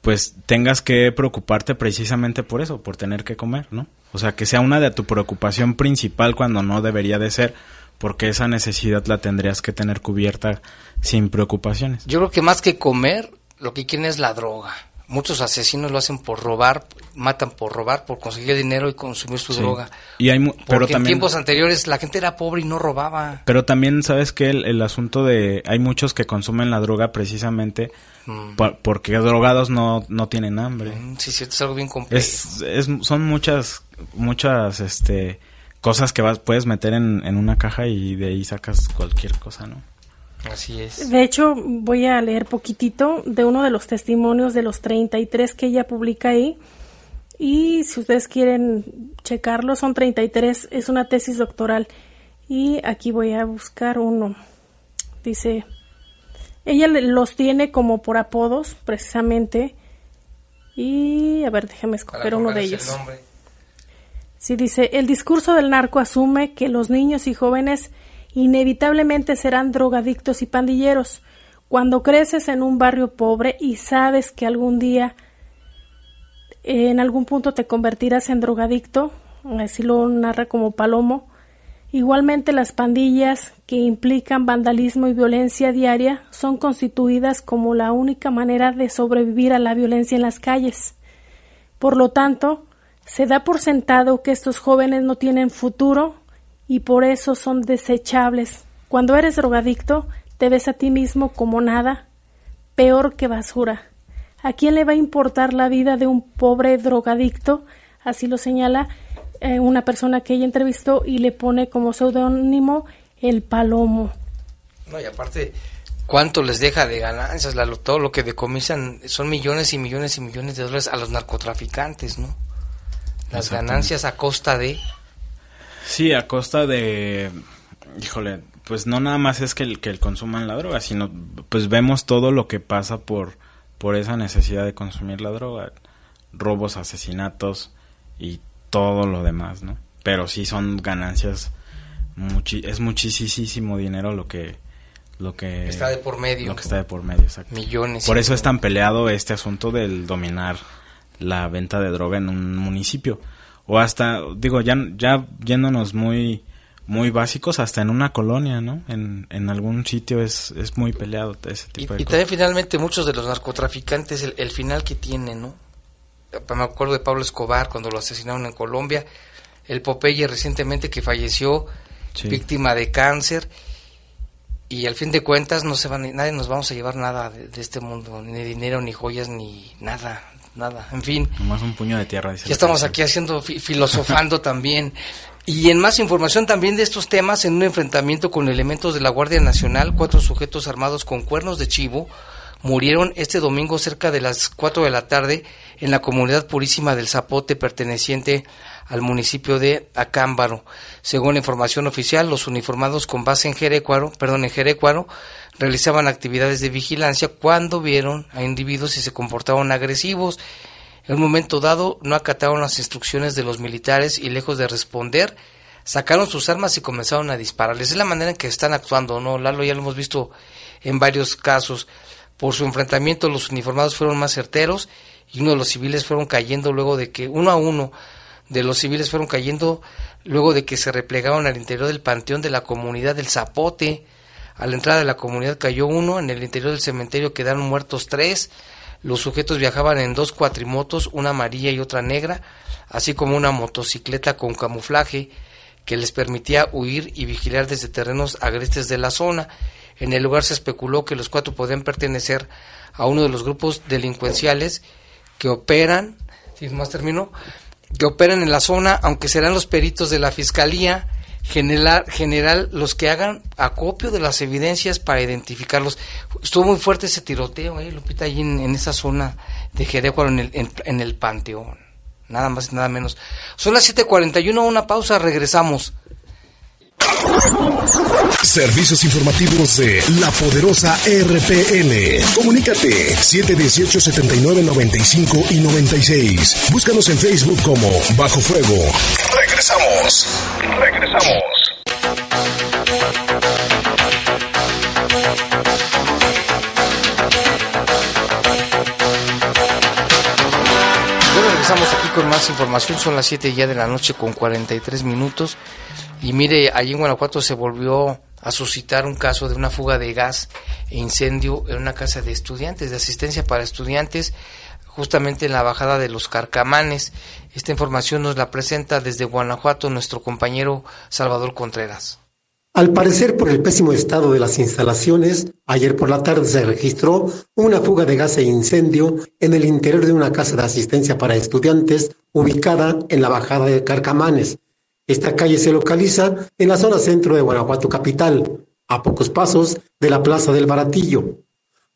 pues 0.00 0.34
tengas 0.46 0.82
que 0.82 1.12
preocuparte 1.12 1.76
precisamente 1.76 2.42
por 2.42 2.60
eso, 2.60 2.82
por 2.82 2.96
tener 2.96 3.22
que 3.22 3.36
comer, 3.36 3.68
¿no? 3.70 3.86
O 4.12 4.18
sea, 4.18 4.34
que 4.34 4.46
sea 4.46 4.60
una 4.60 4.80
de 4.80 4.90
tu 4.90 5.04
preocupación 5.04 5.74
principal 5.74 6.34
cuando 6.34 6.62
no 6.62 6.82
debería 6.82 7.20
de 7.20 7.30
ser, 7.30 7.54
porque 8.02 8.28
esa 8.28 8.48
necesidad 8.48 9.06
la 9.06 9.18
tendrías 9.18 9.62
que 9.62 9.72
tener 9.72 10.00
cubierta 10.00 10.60
sin 11.00 11.30
preocupaciones. 11.30 12.04
Yo 12.04 12.18
creo 12.18 12.30
que 12.32 12.42
más 12.42 12.60
que 12.60 12.76
comer, 12.76 13.30
lo 13.60 13.72
que 13.72 13.86
quieren 13.86 14.06
es 14.06 14.18
la 14.18 14.34
droga. 14.34 14.74
Muchos 15.06 15.40
asesinos 15.40 15.92
lo 15.92 15.98
hacen 15.98 16.18
por 16.18 16.40
robar, 16.42 16.86
matan 17.14 17.50
por 17.50 17.72
robar, 17.72 18.06
por 18.06 18.18
conseguir 18.18 18.56
dinero 18.56 18.88
y 18.88 18.94
consumir 18.94 19.38
su 19.38 19.52
Sí. 19.52 19.60
droga. 19.60 19.88
Y 20.18 20.30
hay 20.30 20.38
Porque 20.40 20.64
pero 20.66 20.86
en 20.96 21.04
tiempos 21.04 21.34
anteriores 21.36 21.86
la 21.86 21.98
gente 21.98 22.18
era 22.18 22.34
pobre 22.36 22.62
y 22.62 22.64
no 22.64 22.78
robaba. 22.80 23.42
Pero 23.44 23.64
también 23.64 24.02
sabes 24.02 24.32
que 24.32 24.50
el, 24.50 24.64
el 24.64 24.82
asunto 24.82 25.22
de 25.24 25.62
hay 25.66 25.78
muchos 25.78 26.12
que 26.14 26.24
consumen 26.24 26.70
la 26.70 26.80
droga 26.80 27.12
precisamente 27.12 27.92
Mm. 28.26 28.56
por- 28.56 28.78
porque 28.78 29.12
drogados 29.18 29.70
no, 29.70 30.04
no 30.08 30.28
tienen 30.28 30.58
hambre. 30.58 30.90
Mm, 30.96 31.16
Sí, 31.18 31.30
sí, 31.30 31.44
es 31.44 31.60
algo 31.60 31.74
bien 31.76 31.88
complejo. 31.88 32.18
Es, 32.18 32.62
es, 32.62 32.88
son 33.02 33.24
muchas, 33.26 33.82
muchas, 34.14 34.80
este, 34.80 35.40
cosas 35.82 36.14
que 36.14 36.22
vas, 36.22 36.38
puedes 36.38 36.64
meter 36.64 36.94
en, 36.94 37.20
en 37.26 37.36
una 37.36 37.58
caja 37.58 37.86
y 37.86 38.16
de 38.16 38.28
ahí 38.28 38.44
sacas 38.44 38.88
cualquier 38.88 39.38
cosa, 39.38 39.66
¿no? 39.66 39.82
Así 40.50 40.80
es. 40.80 41.10
De 41.10 41.22
hecho, 41.22 41.54
voy 41.56 42.06
a 42.06 42.20
leer 42.22 42.46
poquitito 42.46 43.22
de 43.26 43.44
uno 43.44 43.62
de 43.62 43.70
los 43.70 43.86
testimonios 43.86 44.54
de 44.54 44.62
los 44.62 44.80
33 44.80 45.52
que 45.54 45.66
ella 45.66 45.86
publica 45.86 46.30
ahí. 46.30 46.56
Y 47.38 47.84
si 47.84 48.00
ustedes 48.00 48.26
quieren 48.28 49.12
checarlo, 49.24 49.76
son 49.76 49.94
33, 49.94 50.68
es 50.70 50.88
una 50.88 51.08
tesis 51.08 51.36
doctoral. 51.38 51.86
Y 52.48 52.80
aquí 52.84 53.10
voy 53.12 53.32
a 53.34 53.44
buscar 53.44 53.98
uno. 53.98 54.34
Dice, 55.24 55.64
ella 56.64 56.88
le- 56.88 57.02
los 57.02 57.36
tiene 57.36 57.70
como 57.70 58.02
por 58.02 58.16
apodos, 58.16 58.76
precisamente. 58.84 59.74
Y 60.74 61.44
a 61.44 61.50
ver, 61.50 61.68
déjame 61.68 61.96
escoger 61.96 62.34
uno 62.34 62.52
de 62.52 62.60
el 62.60 62.66
ellos. 62.66 62.86
nombre. 62.88 63.20
Sí, 64.42 64.56
dice, 64.56 64.90
el 64.94 65.06
discurso 65.06 65.54
del 65.54 65.70
narco 65.70 66.00
asume 66.00 66.52
que 66.52 66.68
los 66.68 66.90
niños 66.90 67.28
y 67.28 67.32
jóvenes 67.32 67.92
inevitablemente 68.34 69.36
serán 69.36 69.70
drogadictos 69.70 70.42
y 70.42 70.46
pandilleros. 70.46 71.22
Cuando 71.68 72.02
creces 72.02 72.48
en 72.48 72.64
un 72.64 72.76
barrio 72.76 73.14
pobre 73.14 73.56
y 73.60 73.76
sabes 73.76 74.32
que 74.32 74.44
algún 74.44 74.80
día 74.80 75.14
en 76.64 76.98
algún 76.98 77.24
punto 77.24 77.54
te 77.54 77.68
convertirás 77.68 78.30
en 78.30 78.40
drogadicto, 78.40 79.12
así 79.60 79.84
lo 79.84 80.08
narra 80.08 80.46
como 80.46 80.72
Palomo, 80.72 81.28
igualmente 81.92 82.50
las 82.50 82.72
pandillas 82.72 83.52
que 83.66 83.76
implican 83.76 84.44
vandalismo 84.44 85.06
y 85.06 85.12
violencia 85.12 85.70
diaria 85.70 86.24
son 86.30 86.56
constituidas 86.56 87.42
como 87.42 87.76
la 87.76 87.92
única 87.92 88.32
manera 88.32 88.72
de 88.72 88.88
sobrevivir 88.88 89.52
a 89.52 89.60
la 89.60 89.74
violencia 89.74 90.16
en 90.16 90.22
las 90.22 90.40
calles. 90.40 90.96
Por 91.78 91.96
lo 91.96 92.08
tanto, 92.08 92.66
se 93.06 93.26
da 93.26 93.44
por 93.44 93.58
sentado 93.60 94.22
que 94.22 94.32
estos 94.32 94.58
jóvenes 94.58 95.02
no 95.02 95.16
tienen 95.16 95.50
futuro 95.50 96.14
y 96.68 96.80
por 96.80 97.04
eso 97.04 97.34
son 97.34 97.62
desechables. 97.62 98.64
Cuando 98.88 99.16
eres 99.16 99.36
drogadicto, 99.36 100.06
te 100.38 100.48
ves 100.48 100.68
a 100.68 100.72
ti 100.72 100.90
mismo 100.90 101.30
como 101.32 101.60
nada, 101.60 102.06
peor 102.74 103.14
que 103.16 103.28
basura. 103.28 103.82
¿A 104.42 104.52
quién 104.54 104.74
le 104.74 104.84
va 104.84 104.92
a 104.92 104.96
importar 104.96 105.52
la 105.52 105.68
vida 105.68 105.96
de 105.96 106.06
un 106.06 106.22
pobre 106.22 106.76
drogadicto? 106.78 107.64
Así 108.04 108.26
lo 108.26 108.38
señala 108.38 108.88
eh, 109.40 109.60
una 109.60 109.84
persona 109.84 110.20
que 110.22 110.34
ella 110.34 110.44
entrevistó 110.44 111.02
y 111.04 111.18
le 111.18 111.32
pone 111.32 111.68
como 111.68 111.92
seudónimo 111.92 112.86
el 113.20 113.42
palomo. 113.42 114.10
No, 114.90 115.00
y 115.00 115.04
aparte, 115.04 115.52
¿cuánto 116.06 116.42
les 116.42 116.58
deja 116.58 116.86
de 116.86 116.98
ganancias? 116.98 117.54
La- 117.54 117.66
todo 117.76 117.98
lo 118.00 118.10
que 118.10 118.22
decomisan 118.24 119.00
son 119.06 119.28
millones 119.28 119.72
y 119.74 119.78
millones 119.78 120.16
y 120.18 120.20
millones 120.20 120.56
de 120.56 120.64
dólares 120.64 120.88
a 120.88 120.96
los 120.96 121.10
narcotraficantes, 121.10 122.18
¿no? 122.18 122.34
Las 123.32 123.50
ganancias 123.50 124.04
a 124.04 124.16
costa 124.16 124.58
de... 124.58 124.78
Sí, 125.84 126.12
a 126.12 126.26
costa 126.28 126.66
de, 126.66 127.30
híjole, 128.00 128.40
pues 128.64 128.86
no 128.86 129.00
nada 129.00 129.18
más 129.18 129.40
es 129.40 129.54
que 129.54 129.64
el 129.64 129.80
que 129.80 129.90
el 129.90 129.98
consuman 129.98 130.46
la 130.46 130.54
droga, 130.56 130.80
sino 130.80 131.10
pues 131.48 131.68
vemos 131.68 132.06
todo 132.06 132.30
lo 132.30 132.46
que 132.48 132.60
pasa 132.60 132.98
por 132.98 133.36
por 133.78 133.96
esa 133.96 134.16
necesidad 134.16 134.64
de 134.64 134.74
consumir 134.74 135.20
la 135.20 135.30
droga, 135.30 135.72
robos, 136.32 136.76
asesinatos 136.76 137.72
y 138.16 138.38
todo 138.70 139.06
lo 139.06 139.24
demás, 139.24 139.64
¿no? 139.64 139.76
Pero 140.04 140.28
sí 140.28 140.46
son 140.46 140.76
ganancias 140.76 141.50
muchi- 142.16 142.64
es 142.64 142.78
muchísimo 142.78 143.76
dinero 143.76 144.12
lo 144.12 144.28
que 144.28 144.56
lo 145.18 145.34
que 145.34 145.68
Está 145.68 145.88
de 145.88 145.96
por 145.98 146.18
medio. 146.18 146.46
lo 146.46 146.54
que 146.56 146.62
está 146.62 146.76
de 146.76 146.84
por 146.84 147.02
medio, 147.02 147.22
exacto. 147.24 147.54
Millones. 147.56 148.06
Por 148.06 148.18
eso 148.18 148.34
es 148.34 148.42
tan 148.42 148.60
peleado 148.60 149.08
este 149.10 149.32
asunto 149.32 149.72
del 149.72 150.06
dominar 150.06 150.56
la 151.22 151.48
venta 151.48 151.80
de 151.80 151.90
droga 151.90 152.18
en 152.18 152.28
un 152.28 152.56
municipio. 152.56 153.20
O 153.66 153.78
hasta, 153.78 154.20
digo, 154.36 154.60
ya, 154.60 154.76
ya 154.96 155.26
yéndonos 155.44 155.94
muy, 155.94 156.42
muy 156.86 157.10
básicos, 157.10 157.58
hasta 157.60 157.80
en 157.80 157.90
una 157.90 158.12
colonia, 158.12 158.60
¿no? 158.60 158.82
En, 158.88 159.26
en 159.30 159.48
algún 159.50 159.86
sitio 159.86 160.20
es, 160.20 160.50
es 160.52 160.76
muy 160.76 160.92
peleado 160.92 161.36
ese 161.48 161.68
Y, 161.68 161.72
tipo 161.72 161.94
de 161.94 162.02
y 162.02 162.04
cosas. 162.04 162.10
también 162.18 162.28
finalmente 162.28 162.78
muchos 162.78 163.06
de 163.06 163.12
los 163.12 163.26
narcotraficantes, 163.26 164.22
el, 164.24 164.34
el 164.36 164.50
final 164.50 164.82
que 164.84 164.94
tienen, 164.96 165.42
¿no? 165.42 165.54
Me 166.56 166.62
acuerdo 166.64 166.94
de 166.94 167.00
Pablo 167.00 167.22
Escobar 167.22 167.68
cuando 167.68 167.90
lo 167.90 167.98
asesinaron 167.98 168.46
en 168.46 168.52
Colombia, 168.52 169.04
el 169.66 169.80
Popeye 169.82 170.26
recientemente 170.26 170.90
que 170.90 171.02
falleció, 171.02 171.66
Sí. 172.14 172.28
víctima 172.28 172.74
de 172.74 172.90
cáncer, 172.90 173.48
y 174.68 174.86
al 174.86 174.94
fin 174.94 175.10
de 175.12 175.22
cuentas 175.22 175.64
no 175.64 175.74
se 175.74 175.88
van, 175.88 176.14
nadie 176.16 176.32
nos 176.32 176.48
vamos 176.48 176.70
a 176.70 176.74
llevar 176.74 176.96
nada 176.96 177.30
de, 177.30 177.48
de 177.48 177.60
este 177.60 177.80
mundo, 177.80 178.22
ni 178.22 178.42
dinero, 178.42 178.80
ni 178.80 178.92
joyas, 178.92 179.28
ni 179.28 179.72
nada, 179.80 180.22
nada, 180.54 180.88
en 180.92 181.02
fin. 181.02 181.28
Nomás 181.38 181.62
un 181.62 181.74
puño 181.74 181.96
de 181.98 182.04
tierra. 182.06 182.32
dice 182.32 182.46
Ya 182.48 182.52
estamos 182.52 182.82
aquí 182.82 183.02
haciendo, 183.02 183.40
fi- 183.42 183.58
filosofando 183.58 184.40
también. 184.42 184.92
Y 185.44 185.70
en 185.70 185.78
más 185.80 185.98
información 185.98 186.46
también 186.46 186.76
de 186.76 186.84
estos 186.84 187.08
temas, 187.08 187.44
en 187.44 187.54
un 187.54 187.62
enfrentamiento 187.64 188.30
con 188.30 188.48
elementos 188.48 188.94
de 188.94 189.00
la 189.00 189.08
Guardia 189.10 189.40
Nacional, 189.40 189.94
cuatro 189.96 190.20
sujetos 190.20 190.68
armados 190.68 191.04
con 191.04 191.22
cuernos 191.22 191.58
de 191.58 191.66
chivo 191.66 192.08
murieron 192.62 193.12
este 193.16 193.40
domingo 193.40 193.78
cerca 193.78 194.10
de 194.10 194.20
las 194.20 194.48
4 194.48 194.84
de 194.84 194.90
la 194.90 195.08
tarde 195.08 195.44
en 195.78 195.90
la 195.90 196.00
comunidad 196.00 196.46
purísima 196.46 196.94
del 196.94 197.08
Zapote 197.08 197.56
perteneciente 197.56 198.44
al 198.86 199.02
municipio 199.02 199.58
de 199.58 199.88
Acámbaro. 199.94 200.64
Según 201.02 201.34
la 201.34 201.38
información 201.38 201.86
oficial, 201.86 202.28
los 202.28 202.46
uniformados 202.46 203.06
con 203.06 203.24
base 203.24 203.48
en 203.48 203.54
Jerecuaro, 203.54 204.12
perdón, 204.12 204.44
en 204.44 204.50
Jerecuaro, 204.50 205.08
realizaban 205.58 206.08
actividades 206.08 206.60
de 206.60 206.70
vigilancia 206.70 207.28
cuando 207.28 207.80
vieron 207.80 208.26
a 208.32 208.42
individuos 208.42 208.96
y 208.96 209.02
se 209.02 209.12
comportaban 209.12 209.72
agresivos. 209.72 210.38
En 211.04 211.16
un 211.16 211.20
momento 211.20 211.58
dado 211.58 211.98
no 212.02 212.14
acataron 212.14 212.60
las 212.60 212.78
instrucciones 212.78 213.34
de 213.34 213.42
los 213.42 213.58
militares 213.58 214.18
y 214.18 214.30
lejos 214.30 214.56
de 214.56 214.68
responder, 214.68 215.36
sacaron 215.84 216.28
sus 216.28 216.48
armas 216.48 216.76
y 216.76 216.80
comenzaron 216.80 217.30
a 217.30 217.36
dispararles. 217.36 217.90
Es 217.90 217.96
la 217.96 218.04
manera 218.04 218.30
en 218.30 218.36
que 218.36 218.46
están 218.46 218.72
actuando, 218.72 219.20
¿no? 219.20 219.38
Lalo 219.38 219.64
ya 219.64 219.74
lo 219.74 219.80
hemos 219.80 219.96
visto 219.96 220.30
en 220.82 220.98
varios 220.98 221.34
casos. 221.34 221.88
Por 222.42 222.54
su 222.54 222.64
enfrentamiento 222.64 223.28
los 223.28 223.50
uniformados 223.50 223.94
fueron 223.94 224.18
más 224.18 224.32
certeros 224.32 224.88
y 225.32 225.42
uno 225.42 225.50
de 225.50 225.56
los 225.56 225.68
civiles 225.68 226.04
fueron 226.04 226.26
cayendo 226.26 226.72
luego 226.72 226.96
de 226.96 227.12
que 227.12 227.28
uno 227.28 227.52
a 227.52 227.54
uno 227.54 227.92
de 228.48 228.64
los 228.64 228.78
civiles 228.78 229.10
fueron 229.10 229.28
cayendo 229.28 229.80
luego 230.24 230.52
de 230.52 230.64
que 230.64 230.76
se 230.76 230.90
replegaron 230.90 231.46
al 231.46 231.56
interior 231.56 231.86
del 231.86 232.00
panteón 232.00 232.42
de 232.42 232.50
la 232.50 232.62
comunidad 232.62 233.14
del 233.14 233.28
Zapote. 233.28 234.04
A 234.56 234.66
la 234.66 234.74
entrada 234.74 234.98
de 234.98 235.04
la 235.04 235.16
comunidad 235.16 235.56
cayó 235.56 235.86
uno, 235.86 236.18
en 236.18 236.30
el 236.30 236.42
interior 236.42 236.72
del 236.72 236.80
cementerio 236.80 237.32
quedaron 237.32 237.62
muertos 237.62 238.08
tres. 238.08 238.50
Los 239.04 239.20
sujetos 239.20 239.58
viajaban 239.58 239.98
en 239.98 240.12
dos 240.12 240.32
cuatrimotos, 240.32 241.10
una 241.12 241.30
amarilla 241.30 241.70
y 241.70 241.78
otra 241.78 242.02
negra, 242.02 242.42
así 242.88 243.14
como 243.14 243.36
una 243.36 243.52
motocicleta 243.52 244.36
con 244.36 244.54
camuflaje 244.54 245.30
que 245.84 245.96
les 245.96 246.10
permitía 246.10 246.68
huir 246.72 247.12
y 247.14 247.24
vigilar 247.24 247.68
desde 247.68 247.86
terrenos 247.86 248.36
agrestes 248.40 248.88
de 248.88 248.98
la 248.98 249.12
zona. 249.12 249.46
En 249.98 250.12
el 250.12 250.22
lugar 250.22 250.44
se 250.44 250.54
especuló 250.54 251.04
que 251.04 251.16
los 251.16 251.28
cuatro 251.28 251.54
podían 251.54 251.82
pertenecer 251.82 252.48
a 252.92 253.06
uno 253.06 253.22
de 253.22 253.28
los 253.28 253.42
grupos 253.42 253.82
delincuenciales 253.88 254.82
que 255.38 255.48
operan, 255.48 256.16
si 256.54 256.68
más 256.68 256.90
termino, 256.90 257.32
que 257.98 258.06
operan 258.06 258.42
en 258.42 258.50
la 258.50 258.60
zona, 258.60 258.98
aunque 259.02 259.28
serán 259.28 259.54
los 259.54 259.66
peritos 259.66 260.10
de 260.10 260.18
la 260.18 260.30
Fiscalía 260.30 261.08
general, 261.42 262.04
general 262.08 262.68
los 262.72 262.94
que 262.94 263.10
hagan 263.10 263.42
acopio 263.56 264.10
de 264.10 264.20
las 264.20 264.40
evidencias 264.40 264.98
para 264.98 265.20
identificarlos. 265.20 265.98
Estuvo 266.42 266.64
muy 266.64 266.76
fuerte 266.78 267.06
ese 267.06 267.20
tiroteo, 267.20 267.80
eh, 267.80 267.92
Lupita, 267.92 268.24
ahí 268.24 268.40
en, 268.40 268.74
esa 268.74 268.92
zona 268.92 269.36
de 269.72 269.84
Jerecuaro, 269.84 270.30
en 270.30 270.38
el, 270.38 270.50
en, 270.52 271.00
el 271.00 271.14
Panteón. 271.16 271.78
Nada 272.28 272.48
más, 272.48 272.72
nada 272.72 272.88
menos. 272.88 273.18
Son 273.56 273.74
las 273.74 273.84
7:41, 273.84 274.66
una 274.66 274.86
pausa, 274.86 275.18
regresamos. 275.18 275.92
Servicios 278.42 279.04
informativos 279.04 279.76
de 279.78 280.02
la 280.20 280.30
poderosa 280.32 280.98
RPN. 281.06 282.22
Comunícate 282.34 283.16
718-7995 283.16 285.50
y 285.50 285.60
96. 285.60 286.70
Búscanos 286.70 287.08
en 287.08 287.16
Facebook 287.18 287.62
como 287.62 287.88
Bajo 288.16 288.40
Fuego. 288.40 288.92
Regresamos. 289.34 290.26
Regresamos. 290.78 291.42
Bueno, 301.34 301.48
regresamos 301.50 301.88
aquí 301.94 302.08
con 302.14 302.28
más 302.28 302.48
información. 302.50 302.98
Son 302.98 303.16
las 303.16 303.24
7 303.26 303.54
ya 303.54 303.66
de 303.66 303.74
la 303.74 303.86
noche 303.86 304.12
con 304.14 304.32
43 304.34 305.02
minutos. 305.04 305.56
Y 306.22 306.32
mire, 306.32 306.70
allí 306.72 306.92
en 306.92 306.98
Guanajuato 306.98 307.42
se 307.42 307.54
volvió 307.54 308.20
a 308.40 308.52
suscitar 308.52 309.06
un 309.06 309.16
caso 309.16 309.48
de 309.48 309.56
una 309.56 309.70
fuga 309.70 309.98
de 309.98 310.12
gas 310.12 310.48
e 310.88 310.98
incendio 310.98 311.64
en 311.66 311.76
una 311.76 311.94
casa 311.94 312.22
de 312.22 312.30
estudiantes, 312.30 312.90
de 312.90 312.96
asistencia 312.96 313.44
para 313.44 313.64
estudiantes, 313.64 314.32
justamente 314.86 315.46
en 315.46 315.52
la 315.52 315.64
bajada 315.64 315.98
de 315.98 316.08
los 316.08 316.28
Carcamanes. 316.28 317.12
Esta 317.54 317.72
información 317.72 318.22
nos 318.22 318.36
la 318.36 318.52
presenta 318.52 319.00
desde 319.00 319.24
Guanajuato 319.24 319.90
nuestro 319.90 320.22
compañero 320.22 320.84
Salvador 321.08 321.54
Contreras. 321.54 322.20
Al 322.74 322.92
parecer, 322.92 323.36
por 323.36 323.50
el 323.50 323.60
pésimo 323.60 323.92
estado 323.92 324.32
de 324.32 324.40
las 324.40 324.58
instalaciones, 324.58 325.48
ayer 325.66 325.94
por 325.94 326.08
la 326.08 326.22
tarde 326.22 326.46
se 326.46 326.64
registró 326.64 327.30
una 327.54 327.80
fuga 327.80 328.06
de 328.06 328.16
gas 328.16 328.38
e 328.38 328.44
incendio 328.44 329.16
en 329.40 329.54
el 329.54 329.64
interior 329.64 330.06
de 330.06 330.12
una 330.12 330.32
casa 330.32 330.56
de 330.56 330.62
asistencia 330.62 331.18
para 331.18 331.36
estudiantes 331.36 332.12
ubicada 332.32 332.98
en 333.10 333.20
la 333.20 333.28
bajada 333.28 333.66
de 333.66 333.84
Carcamanes, 333.84 334.58
esta 335.12 335.36
calle 335.36 335.58
se 335.58 335.72
localiza 335.72 336.48
en 336.58 336.68
la 336.68 336.76
zona 336.76 336.98
centro 336.98 337.34
de 337.34 337.42
Guanajuato 337.42 337.88
capital, 337.88 338.66
a 338.88 339.02
pocos 339.02 339.30
pasos 339.30 339.78
de 340.00 340.10
la 340.10 340.22
Plaza 340.22 340.52
del 340.52 340.66
Baratillo. 340.66 341.38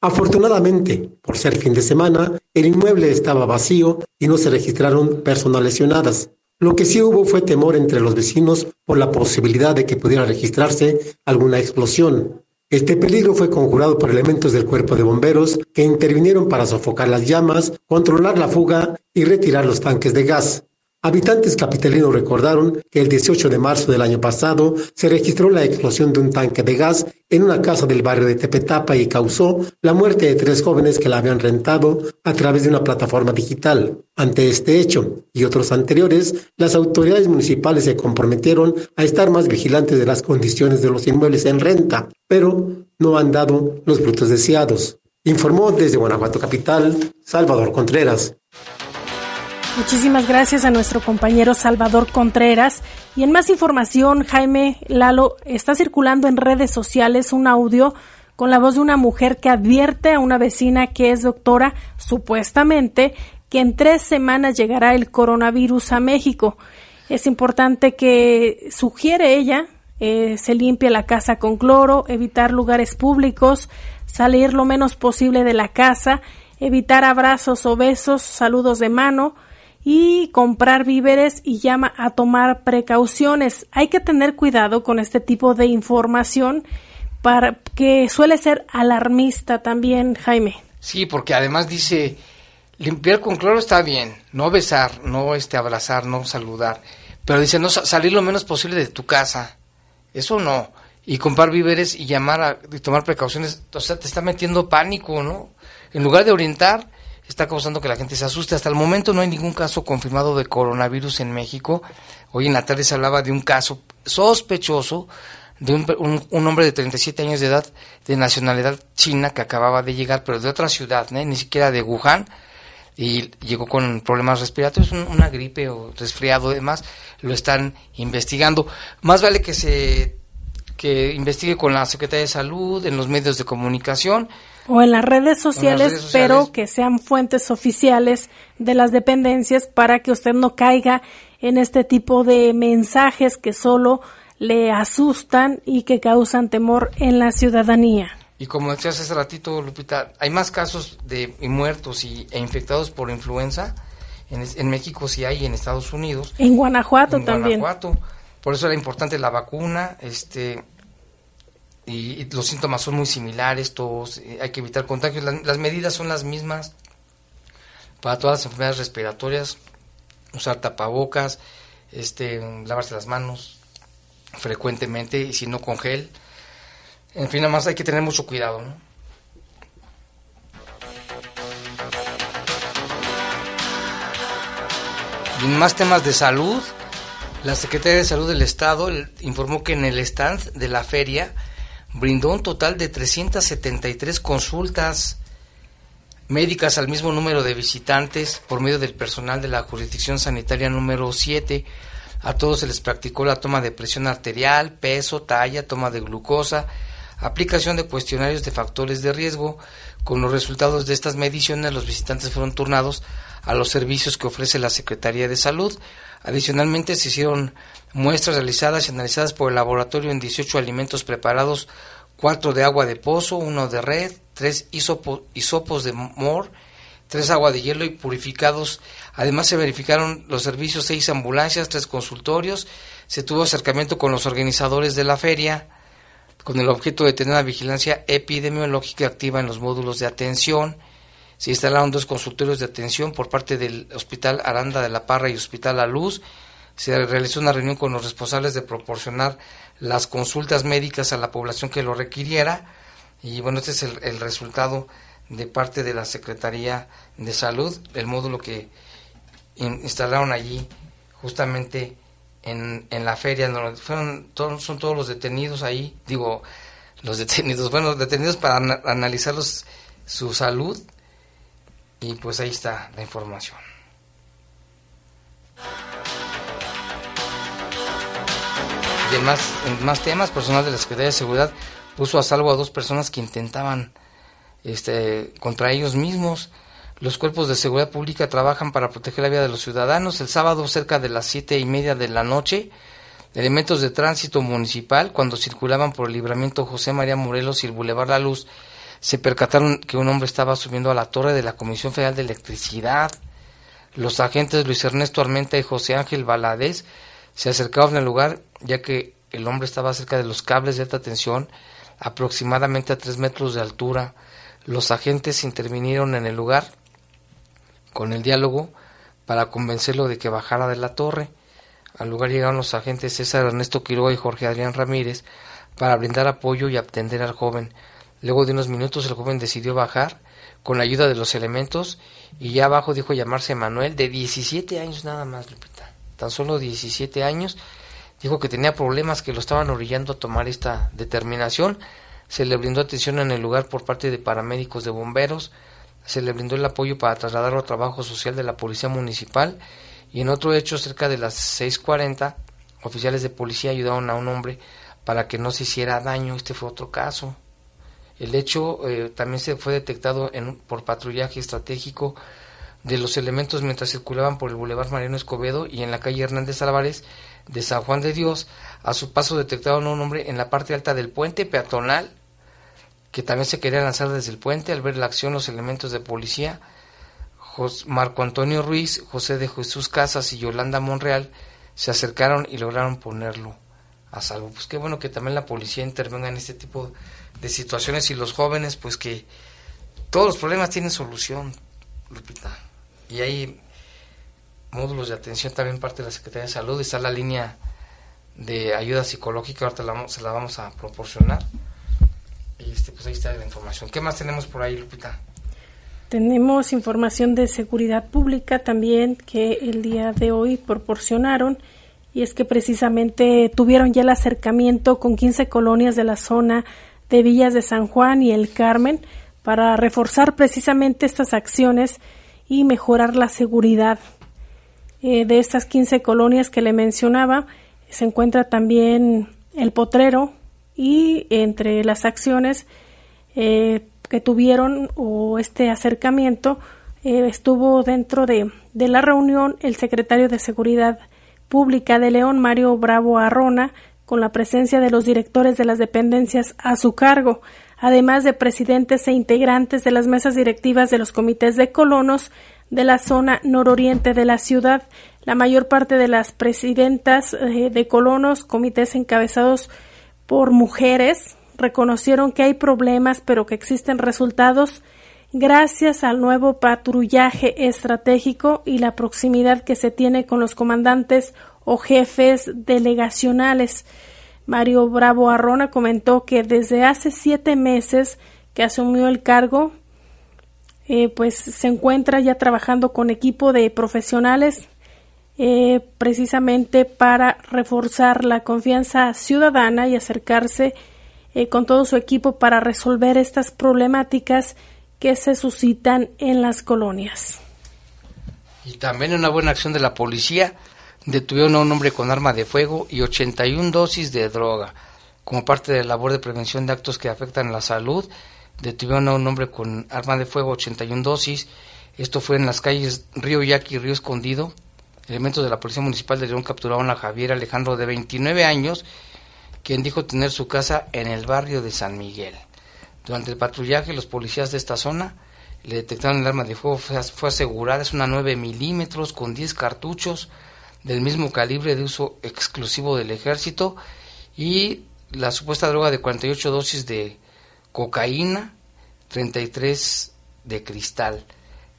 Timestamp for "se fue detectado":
359.40-360.30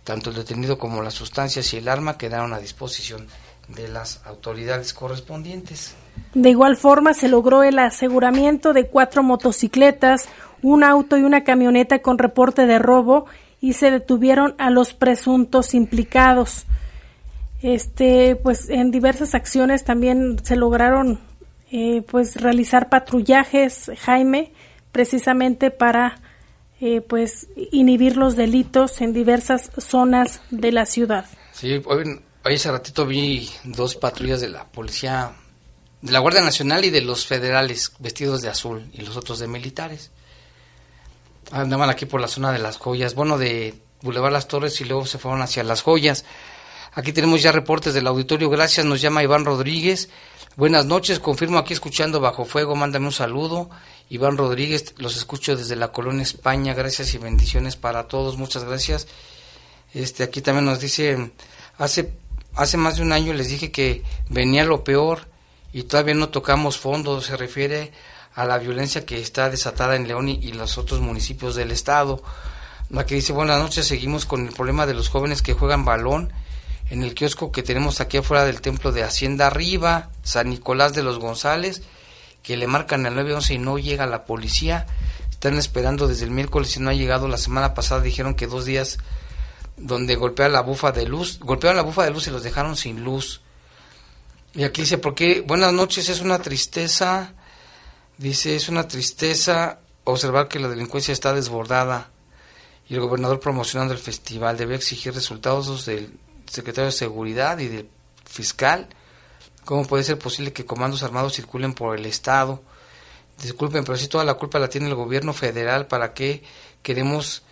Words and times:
Tanto 0.03 0.29
el 0.29 0.35
detenido 0.35 0.77
como 0.77 1.01
las 1.01 1.13
sustancias 1.13 1.73
y 1.73 1.77
el 1.77 1.87
arma 1.87 2.17
quedaron 2.17 2.53
a 2.53 2.59
disposición 2.59 3.27
de 3.69 3.87
las 3.87 4.21
autoridades 4.25 4.93
correspondientes. 4.93 5.95
De 6.33 6.49
igual 6.49 6.75
forma, 6.75 7.13
se 7.13 7.29
logró 7.29 7.63
el 7.63 7.79
aseguramiento 7.79 8.73
de 8.73 8.87
cuatro 8.87 9.23
motocicletas, 9.23 10.27
un 10.61 10.83
auto 10.83 11.17
y 11.17 11.23
una 11.23 11.45
camioneta 11.45 11.99
con 11.99 12.17
reporte 12.17 12.65
de 12.65 12.79
robo 12.79 13.25
y 13.61 13.73
se 13.73 13.89
detuvieron 13.89 14.53
a 14.57 14.69
los 14.69 14.93
presuntos 14.93 15.73
implicados. 15.73 16.65
Este, 17.61 18.35
pues 18.35 18.69
en 18.69 18.91
diversas 18.91 19.33
acciones 19.33 19.83
también 19.83 20.37
se 20.43 20.55
lograron 20.55 21.19
eh, 21.71 22.03
pues 22.03 22.35
realizar 22.35 22.89
patrullajes, 22.89 23.91
Jaime, 23.99 24.53
precisamente 24.91 25.71
para 25.71 26.21
eh, 26.79 27.01
pues 27.01 27.47
inhibir 27.71 28.15
los 28.15 28.35
delitos 28.35 29.01
en 29.01 29.13
diversas 29.13 29.71
zonas 29.77 30.41
de 30.51 30.71
la 30.71 30.85
ciudad. 30.85 31.25
Sí, 31.51 31.81
hoy, 31.85 32.21
hoy 32.45 32.53
ese 32.53 32.71
ratito 32.71 33.05
vi 33.05 33.49
dos 33.63 33.95
patrullas 33.95 34.39
de 34.39 34.49
la 34.49 34.65
policía, 34.65 35.31
de 36.01 36.11
la 36.11 36.19
Guardia 36.19 36.41
Nacional 36.41 36.85
y 36.85 36.91
de 36.91 37.01
los 37.01 37.25
federales 37.25 37.93
vestidos 37.99 38.41
de 38.41 38.49
azul 38.49 38.87
y 38.93 39.01
los 39.01 39.17
otros 39.17 39.39
de 39.39 39.47
militares 39.47 40.11
andaban 41.51 41.89
aquí 41.89 42.05
por 42.05 42.21
la 42.21 42.27
zona 42.27 42.51
de 42.51 42.59
las 42.59 42.77
joyas, 42.77 43.15
bueno, 43.15 43.37
de 43.37 43.75
Boulevard 44.01 44.33
Las 44.33 44.47
Torres 44.47 44.79
y 44.81 44.85
luego 44.85 45.05
se 45.05 45.17
fueron 45.17 45.41
hacia 45.41 45.63
las 45.63 45.81
joyas. 45.81 46.25
Aquí 46.97 47.13
tenemos 47.13 47.43
ya 47.43 47.51
reportes 47.51 47.93
del 47.93 48.07
auditorio, 48.07 48.49
gracias, 48.49 48.83
nos 48.83 48.99
llama 48.99 49.21
Iván 49.21 49.45
Rodríguez. 49.45 50.09
Buenas 50.55 50.87
noches, 50.87 51.19
confirmo 51.19 51.59
aquí 51.59 51.71
escuchando 51.71 52.19
Bajo 52.19 52.43
Fuego, 52.43 52.75
mándame 52.75 53.05
un 53.05 53.11
saludo. 53.11 53.69
Iván 54.09 54.35
Rodríguez, 54.35 54.95
los 54.97 55.15
escucho 55.15 55.55
desde 55.55 55.75
la 55.75 55.91
colonia 55.91 56.23
España, 56.23 56.73
gracias 56.73 57.13
y 57.13 57.19
bendiciones 57.19 57.75
para 57.75 58.07
todos, 58.07 58.37
muchas 58.37 58.63
gracias. 58.63 59.07
Este, 59.93 60.23
aquí 60.23 60.41
también 60.41 60.65
nos 60.65 60.79
dice, 60.79 61.33
hace, 61.77 62.13
hace 62.55 62.77
más 62.77 62.95
de 62.95 63.03
un 63.03 63.11
año 63.11 63.31
les 63.31 63.49
dije 63.49 63.69
que 63.69 64.01
venía 64.29 64.65
lo 64.65 64.83
peor 64.83 65.27
y 65.73 65.83
todavía 65.83 66.15
no 66.15 66.29
tocamos 66.29 66.79
fondo, 66.79 67.21
se 67.21 67.37
refiere 67.37 67.91
a 68.33 68.43
la 68.43 68.57
violencia 68.57 69.05
que 69.05 69.21
está 69.21 69.51
desatada 69.51 69.97
en 69.97 70.07
León 70.07 70.29
y, 70.29 70.51
los 70.53 70.79
otros 70.79 70.99
municipios 70.99 71.53
del 71.53 71.69
estado. 71.69 72.23
La 72.89 73.05
que 73.05 73.13
dice, 73.13 73.33
buenas 73.33 73.61
noches, 73.61 73.85
seguimos 73.85 74.25
con 74.25 74.47
el 74.47 74.53
problema 74.55 74.87
de 74.87 74.95
los 74.95 75.09
jóvenes 75.09 75.43
que 75.43 75.53
juegan 75.53 75.85
balón 75.85 76.33
en 76.89 77.03
el 77.03 77.13
kiosco 77.13 77.51
que 77.51 77.63
tenemos 77.63 78.01
aquí 78.01 78.17
afuera 78.17 78.45
del 78.45 78.61
templo 78.61 78.91
de 78.91 79.03
Hacienda 79.03 79.47
Arriba, 79.47 80.09
San 80.23 80.49
Nicolás 80.49 80.93
de 80.93 81.03
los 81.03 81.19
González, 81.19 81.81
que 82.43 82.57
le 82.57 82.67
marcan 82.67 83.05
al 83.05 83.15
911 83.15 83.53
y 83.53 83.57
no 83.57 83.77
llega 83.77 84.05
la 84.05 84.25
policía. 84.25 84.85
Están 85.29 85.57
esperando 85.57 86.07
desde 86.07 86.25
el 86.25 86.31
miércoles 86.31 86.75
y 86.75 86.79
no 86.79 86.89
ha 86.89 86.93
llegado. 86.93 87.27
La 87.27 87.38
semana 87.38 87.73
pasada 87.73 88.01
dijeron 88.01 88.35
que 88.35 88.47
dos 88.47 88.65
días 88.65 88.97
donde 89.75 90.15
golpea 90.15 90.49
la 90.49 90.61
bufa 90.61 90.91
de 90.91 91.05
luz, 91.05 91.39
golpearon 91.39 91.77
la 91.77 91.83
bufa 91.83 92.03
de 92.03 92.11
luz 92.11 92.27
y 92.27 92.31
los 92.31 92.43
dejaron 92.43 92.75
sin 92.75 93.03
luz. 93.03 93.41
Y 94.53 94.63
aquí 94.63 94.81
dice, 94.81 94.97
porque 94.97 95.41
buenas 95.45 95.73
noches, 95.73 96.09
es 96.09 96.21
una 96.21 96.39
tristeza 96.39 97.33
Dice, 98.17 98.55
es 98.55 98.67
una 98.67 98.88
tristeza 98.88 99.79
observar 100.03 100.47
que 100.47 100.59
la 100.59 100.67
delincuencia 100.67 101.11
está 101.11 101.33
desbordada 101.33 102.09
y 102.89 102.95
el 102.95 103.01
gobernador 103.01 103.39
promocionando 103.39 103.93
el 103.93 103.99
festival 103.99 104.57
debe 104.57 104.73
exigir 104.73 105.13
resultados 105.13 105.85
del 105.85 106.11
secretario 106.47 106.87
de 106.87 106.91
Seguridad 106.91 107.59
y 107.59 107.67
del 107.67 107.89
fiscal. 108.25 108.87
¿Cómo 109.65 109.85
puede 109.85 110.03
ser 110.03 110.17
posible 110.17 110.53
que 110.53 110.65
comandos 110.65 111.03
armados 111.03 111.33
circulen 111.33 111.73
por 111.73 111.97
el 111.97 112.05
Estado? 112.05 112.61
Disculpen, 113.41 113.83
pero 113.83 113.97
si 113.97 114.07
toda 114.07 114.23
la 114.23 114.35
culpa 114.35 114.59
la 114.59 114.69
tiene 114.69 114.87
el 114.87 114.95
gobierno 114.95 115.33
federal, 115.33 115.87
¿para 115.87 116.13
qué 116.13 116.43
queremos 116.81 117.43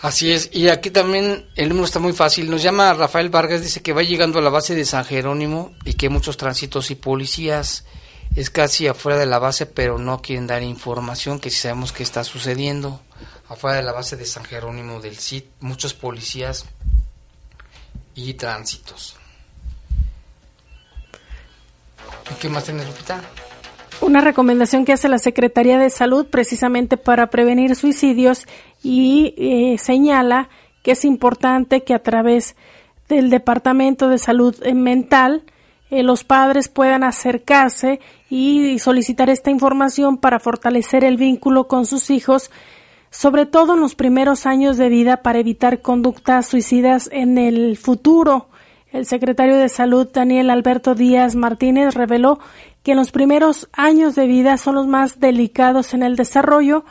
Así 0.01 0.31
es, 0.31 0.49
y 0.51 0.69
aquí 0.69 0.89
también 0.89 1.47
el 1.55 1.69
número 1.69 1.85
está 1.85 1.99
muy 1.99 2.13
fácil. 2.13 2.49
Nos 2.49 2.63
llama 2.63 2.91
Rafael 2.93 3.29
Vargas, 3.29 3.61
dice 3.61 3.83
que 3.83 3.93
va 3.93 4.01
llegando 4.01 4.39
a 4.39 4.41
la 4.41 4.49
base 4.49 4.73
de 4.73 4.85
San 4.85 5.05
Jerónimo 5.05 5.71
y 5.85 5.93
que 5.93 6.09
muchos 6.09 6.35
tránsitos 6.35 6.89
y 6.89 6.95
policías 6.95 7.85
es 8.35 8.49
casi 8.49 8.87
afuera 8.87 9.19
de 9.19 9.27
la 9.27 9.37
base, 9.37 9.67
pero 9.67 9.99
no 9.99 10.19
quieren 10.23 10.47
dar 10.47 10.63
información, 10.63 11.39
que 11.39 11.51
si 11.51 11.57
sabemos 11.57 11.91
qué 11.91 12.01
está 12.01 12.23
sucediendo 12.23 13.01
afuera 13.49 13.77
de 13.77 13.83
la 13.83 13.91
base 13.91 14.17
de 14.17 14.25
San 14.25 14.45
Jerónimo 14.45 14.99
del 14.99 15.17
CIT, 15.17 15.45
muchos 15.59 15.93
policías 15.93 16.65
y 18.15 18.33
tránsitos. 18.33 19.15
¿Y 22.31 22.33
qué 22.39 22.49
más 22.49 22.63
tiene 22.63 22.83
Lupita? 22.83 23.21
Una 24.05 24.21
recomendación 24.21 24.85
que 24.85 24.93
hace 24.93 25.09
la 25.09 25.17
Secretaría 25.17 25.79
de 25.79 25.89
Salud 25.89 26.27
precisamente 26.27 26.95
para 26.95 27.31
prevenir 27.31 27.75
suicidios 27.75 28.45
y 28.83 29.33
eh, 29.35 29.79
señala 29.79 30.47
que 30.83 30.91
es 30.91 31.05
importante 31.05 31.81
que 31.83 31.95
a 31.95 32.03
través 32.03 32.55
del 33.09 33.31
Departamento 33.31 34.07
de 34.07 34.19
Salud 34.19 34.55
Mental 34.75 35.41
eh, 35.89 36.03
los 36.03 36.23
padres 36.23 36.69
puedan 36.69 37.03
acercarse 37.03 37.99
y 38.29 38.77
solicitar 38.77 39.31
esta 39.31 39.49
información 39.49 40.17
para 40.17 40.39
fortalecer 40.39 41.03
el 41.03 41.17
vínculo 41.17 41.67
con 41.67 41.87
sus 41.87 42.11
hijos, 42.11 42.51
sobre 43.09 43.47
todo 43.47 43.73
en 43.73 43.79
los 43.79 43.95
primeros 43.95 44.45
años 44.45 44.77
de 44.77 44.87
vida 44.89 45.23
para 45.23 45.39
evitar 45.39 45.81
conductas 45.81 46.45
suicidas 46.45 47.09
en 47.11 47.39
el 47.39 47.75
futuro. 47.75 48.49
El 48.91 49.07
secretario 49.07 49.57
de 49.57 49.67
Salud, 49.67 50.07
Daniel 50.13 50.51
Alberto 50.51 50.93
Díaz 50.93 51.35
Martínez, 51.35 51.95
reveló 51.95 52.39
que 52.85 52.91
en 52.91 52.97
los 52.97 53.11
primeros 53.11 53.67
años 53.73 54.15
de 54.15 54.27
vida 54.27 54.57
son 54.57 54.75
los 54.75 54.85
más 54.85 55.19
delicados 55.19 55.93
en 55.95 56.03
el 56.03 56.15
desarrollo 56.15 56.85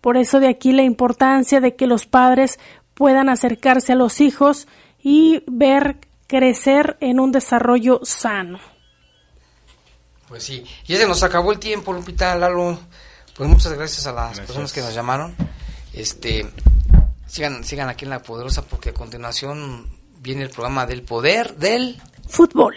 por 0.00 0.16
eso 0.16 0.40
de 0.40 0.48
aquí 0.48 0.72
la 0.72 0.82
importancia 0.82 1.60
de 1.60 1.76
que 1.76 1.86
los 1.86 2.06
padres 2.06 2.58
puedan 2.94 3.28
acercarse 3.28 3.92
a 3.92 3.96
los 3.96 4.20
hijos 4.20 4.66
y 5.02 5.42
ver 5.46 5.98
crecer 6.26 6.96
en 7.00 7.20
un 7.20 7.32
desarrollo 7.32 8.00
sano. 8.04 8.60
Pues 10.28 10.44
sí, 10.44 10.64
y 10.86 10.96
se 10.96 11.06
nos 11.06 11.22
acabó 11.22 11.52
el 11.52 11.58
tiempo, 11.58 11.92
Lupita, 11.92 12.36
Lalo. 12.36 12.78
Pues 13.34 13.48
muchas 13.48 13.72
gracias 13.72 14.06
a 14.06 14.12
las 14.12 14.38
personas 14.40 14.72
que 14.72 14.80
nos 14.80 14.94
llamaron. 14.94 15.34
Este, 15.92 16.48
sigan, 17.26 17.64
sigan 17.64 17.88
aquí 17.88 18.04
en 18.04 18.10
La 18.10 18.22
Poderosa 18.22 18.62
porque 18.62 18.90
a 18.90 18.94
continuación 18.94 19.88
viene 20.20 20.42
el 20.42 20.50
programa 20.50 20.86
del 20.86 21.02
poder 21.02 21.56
del 21.56 22.00
fútbol. 22.28 22.76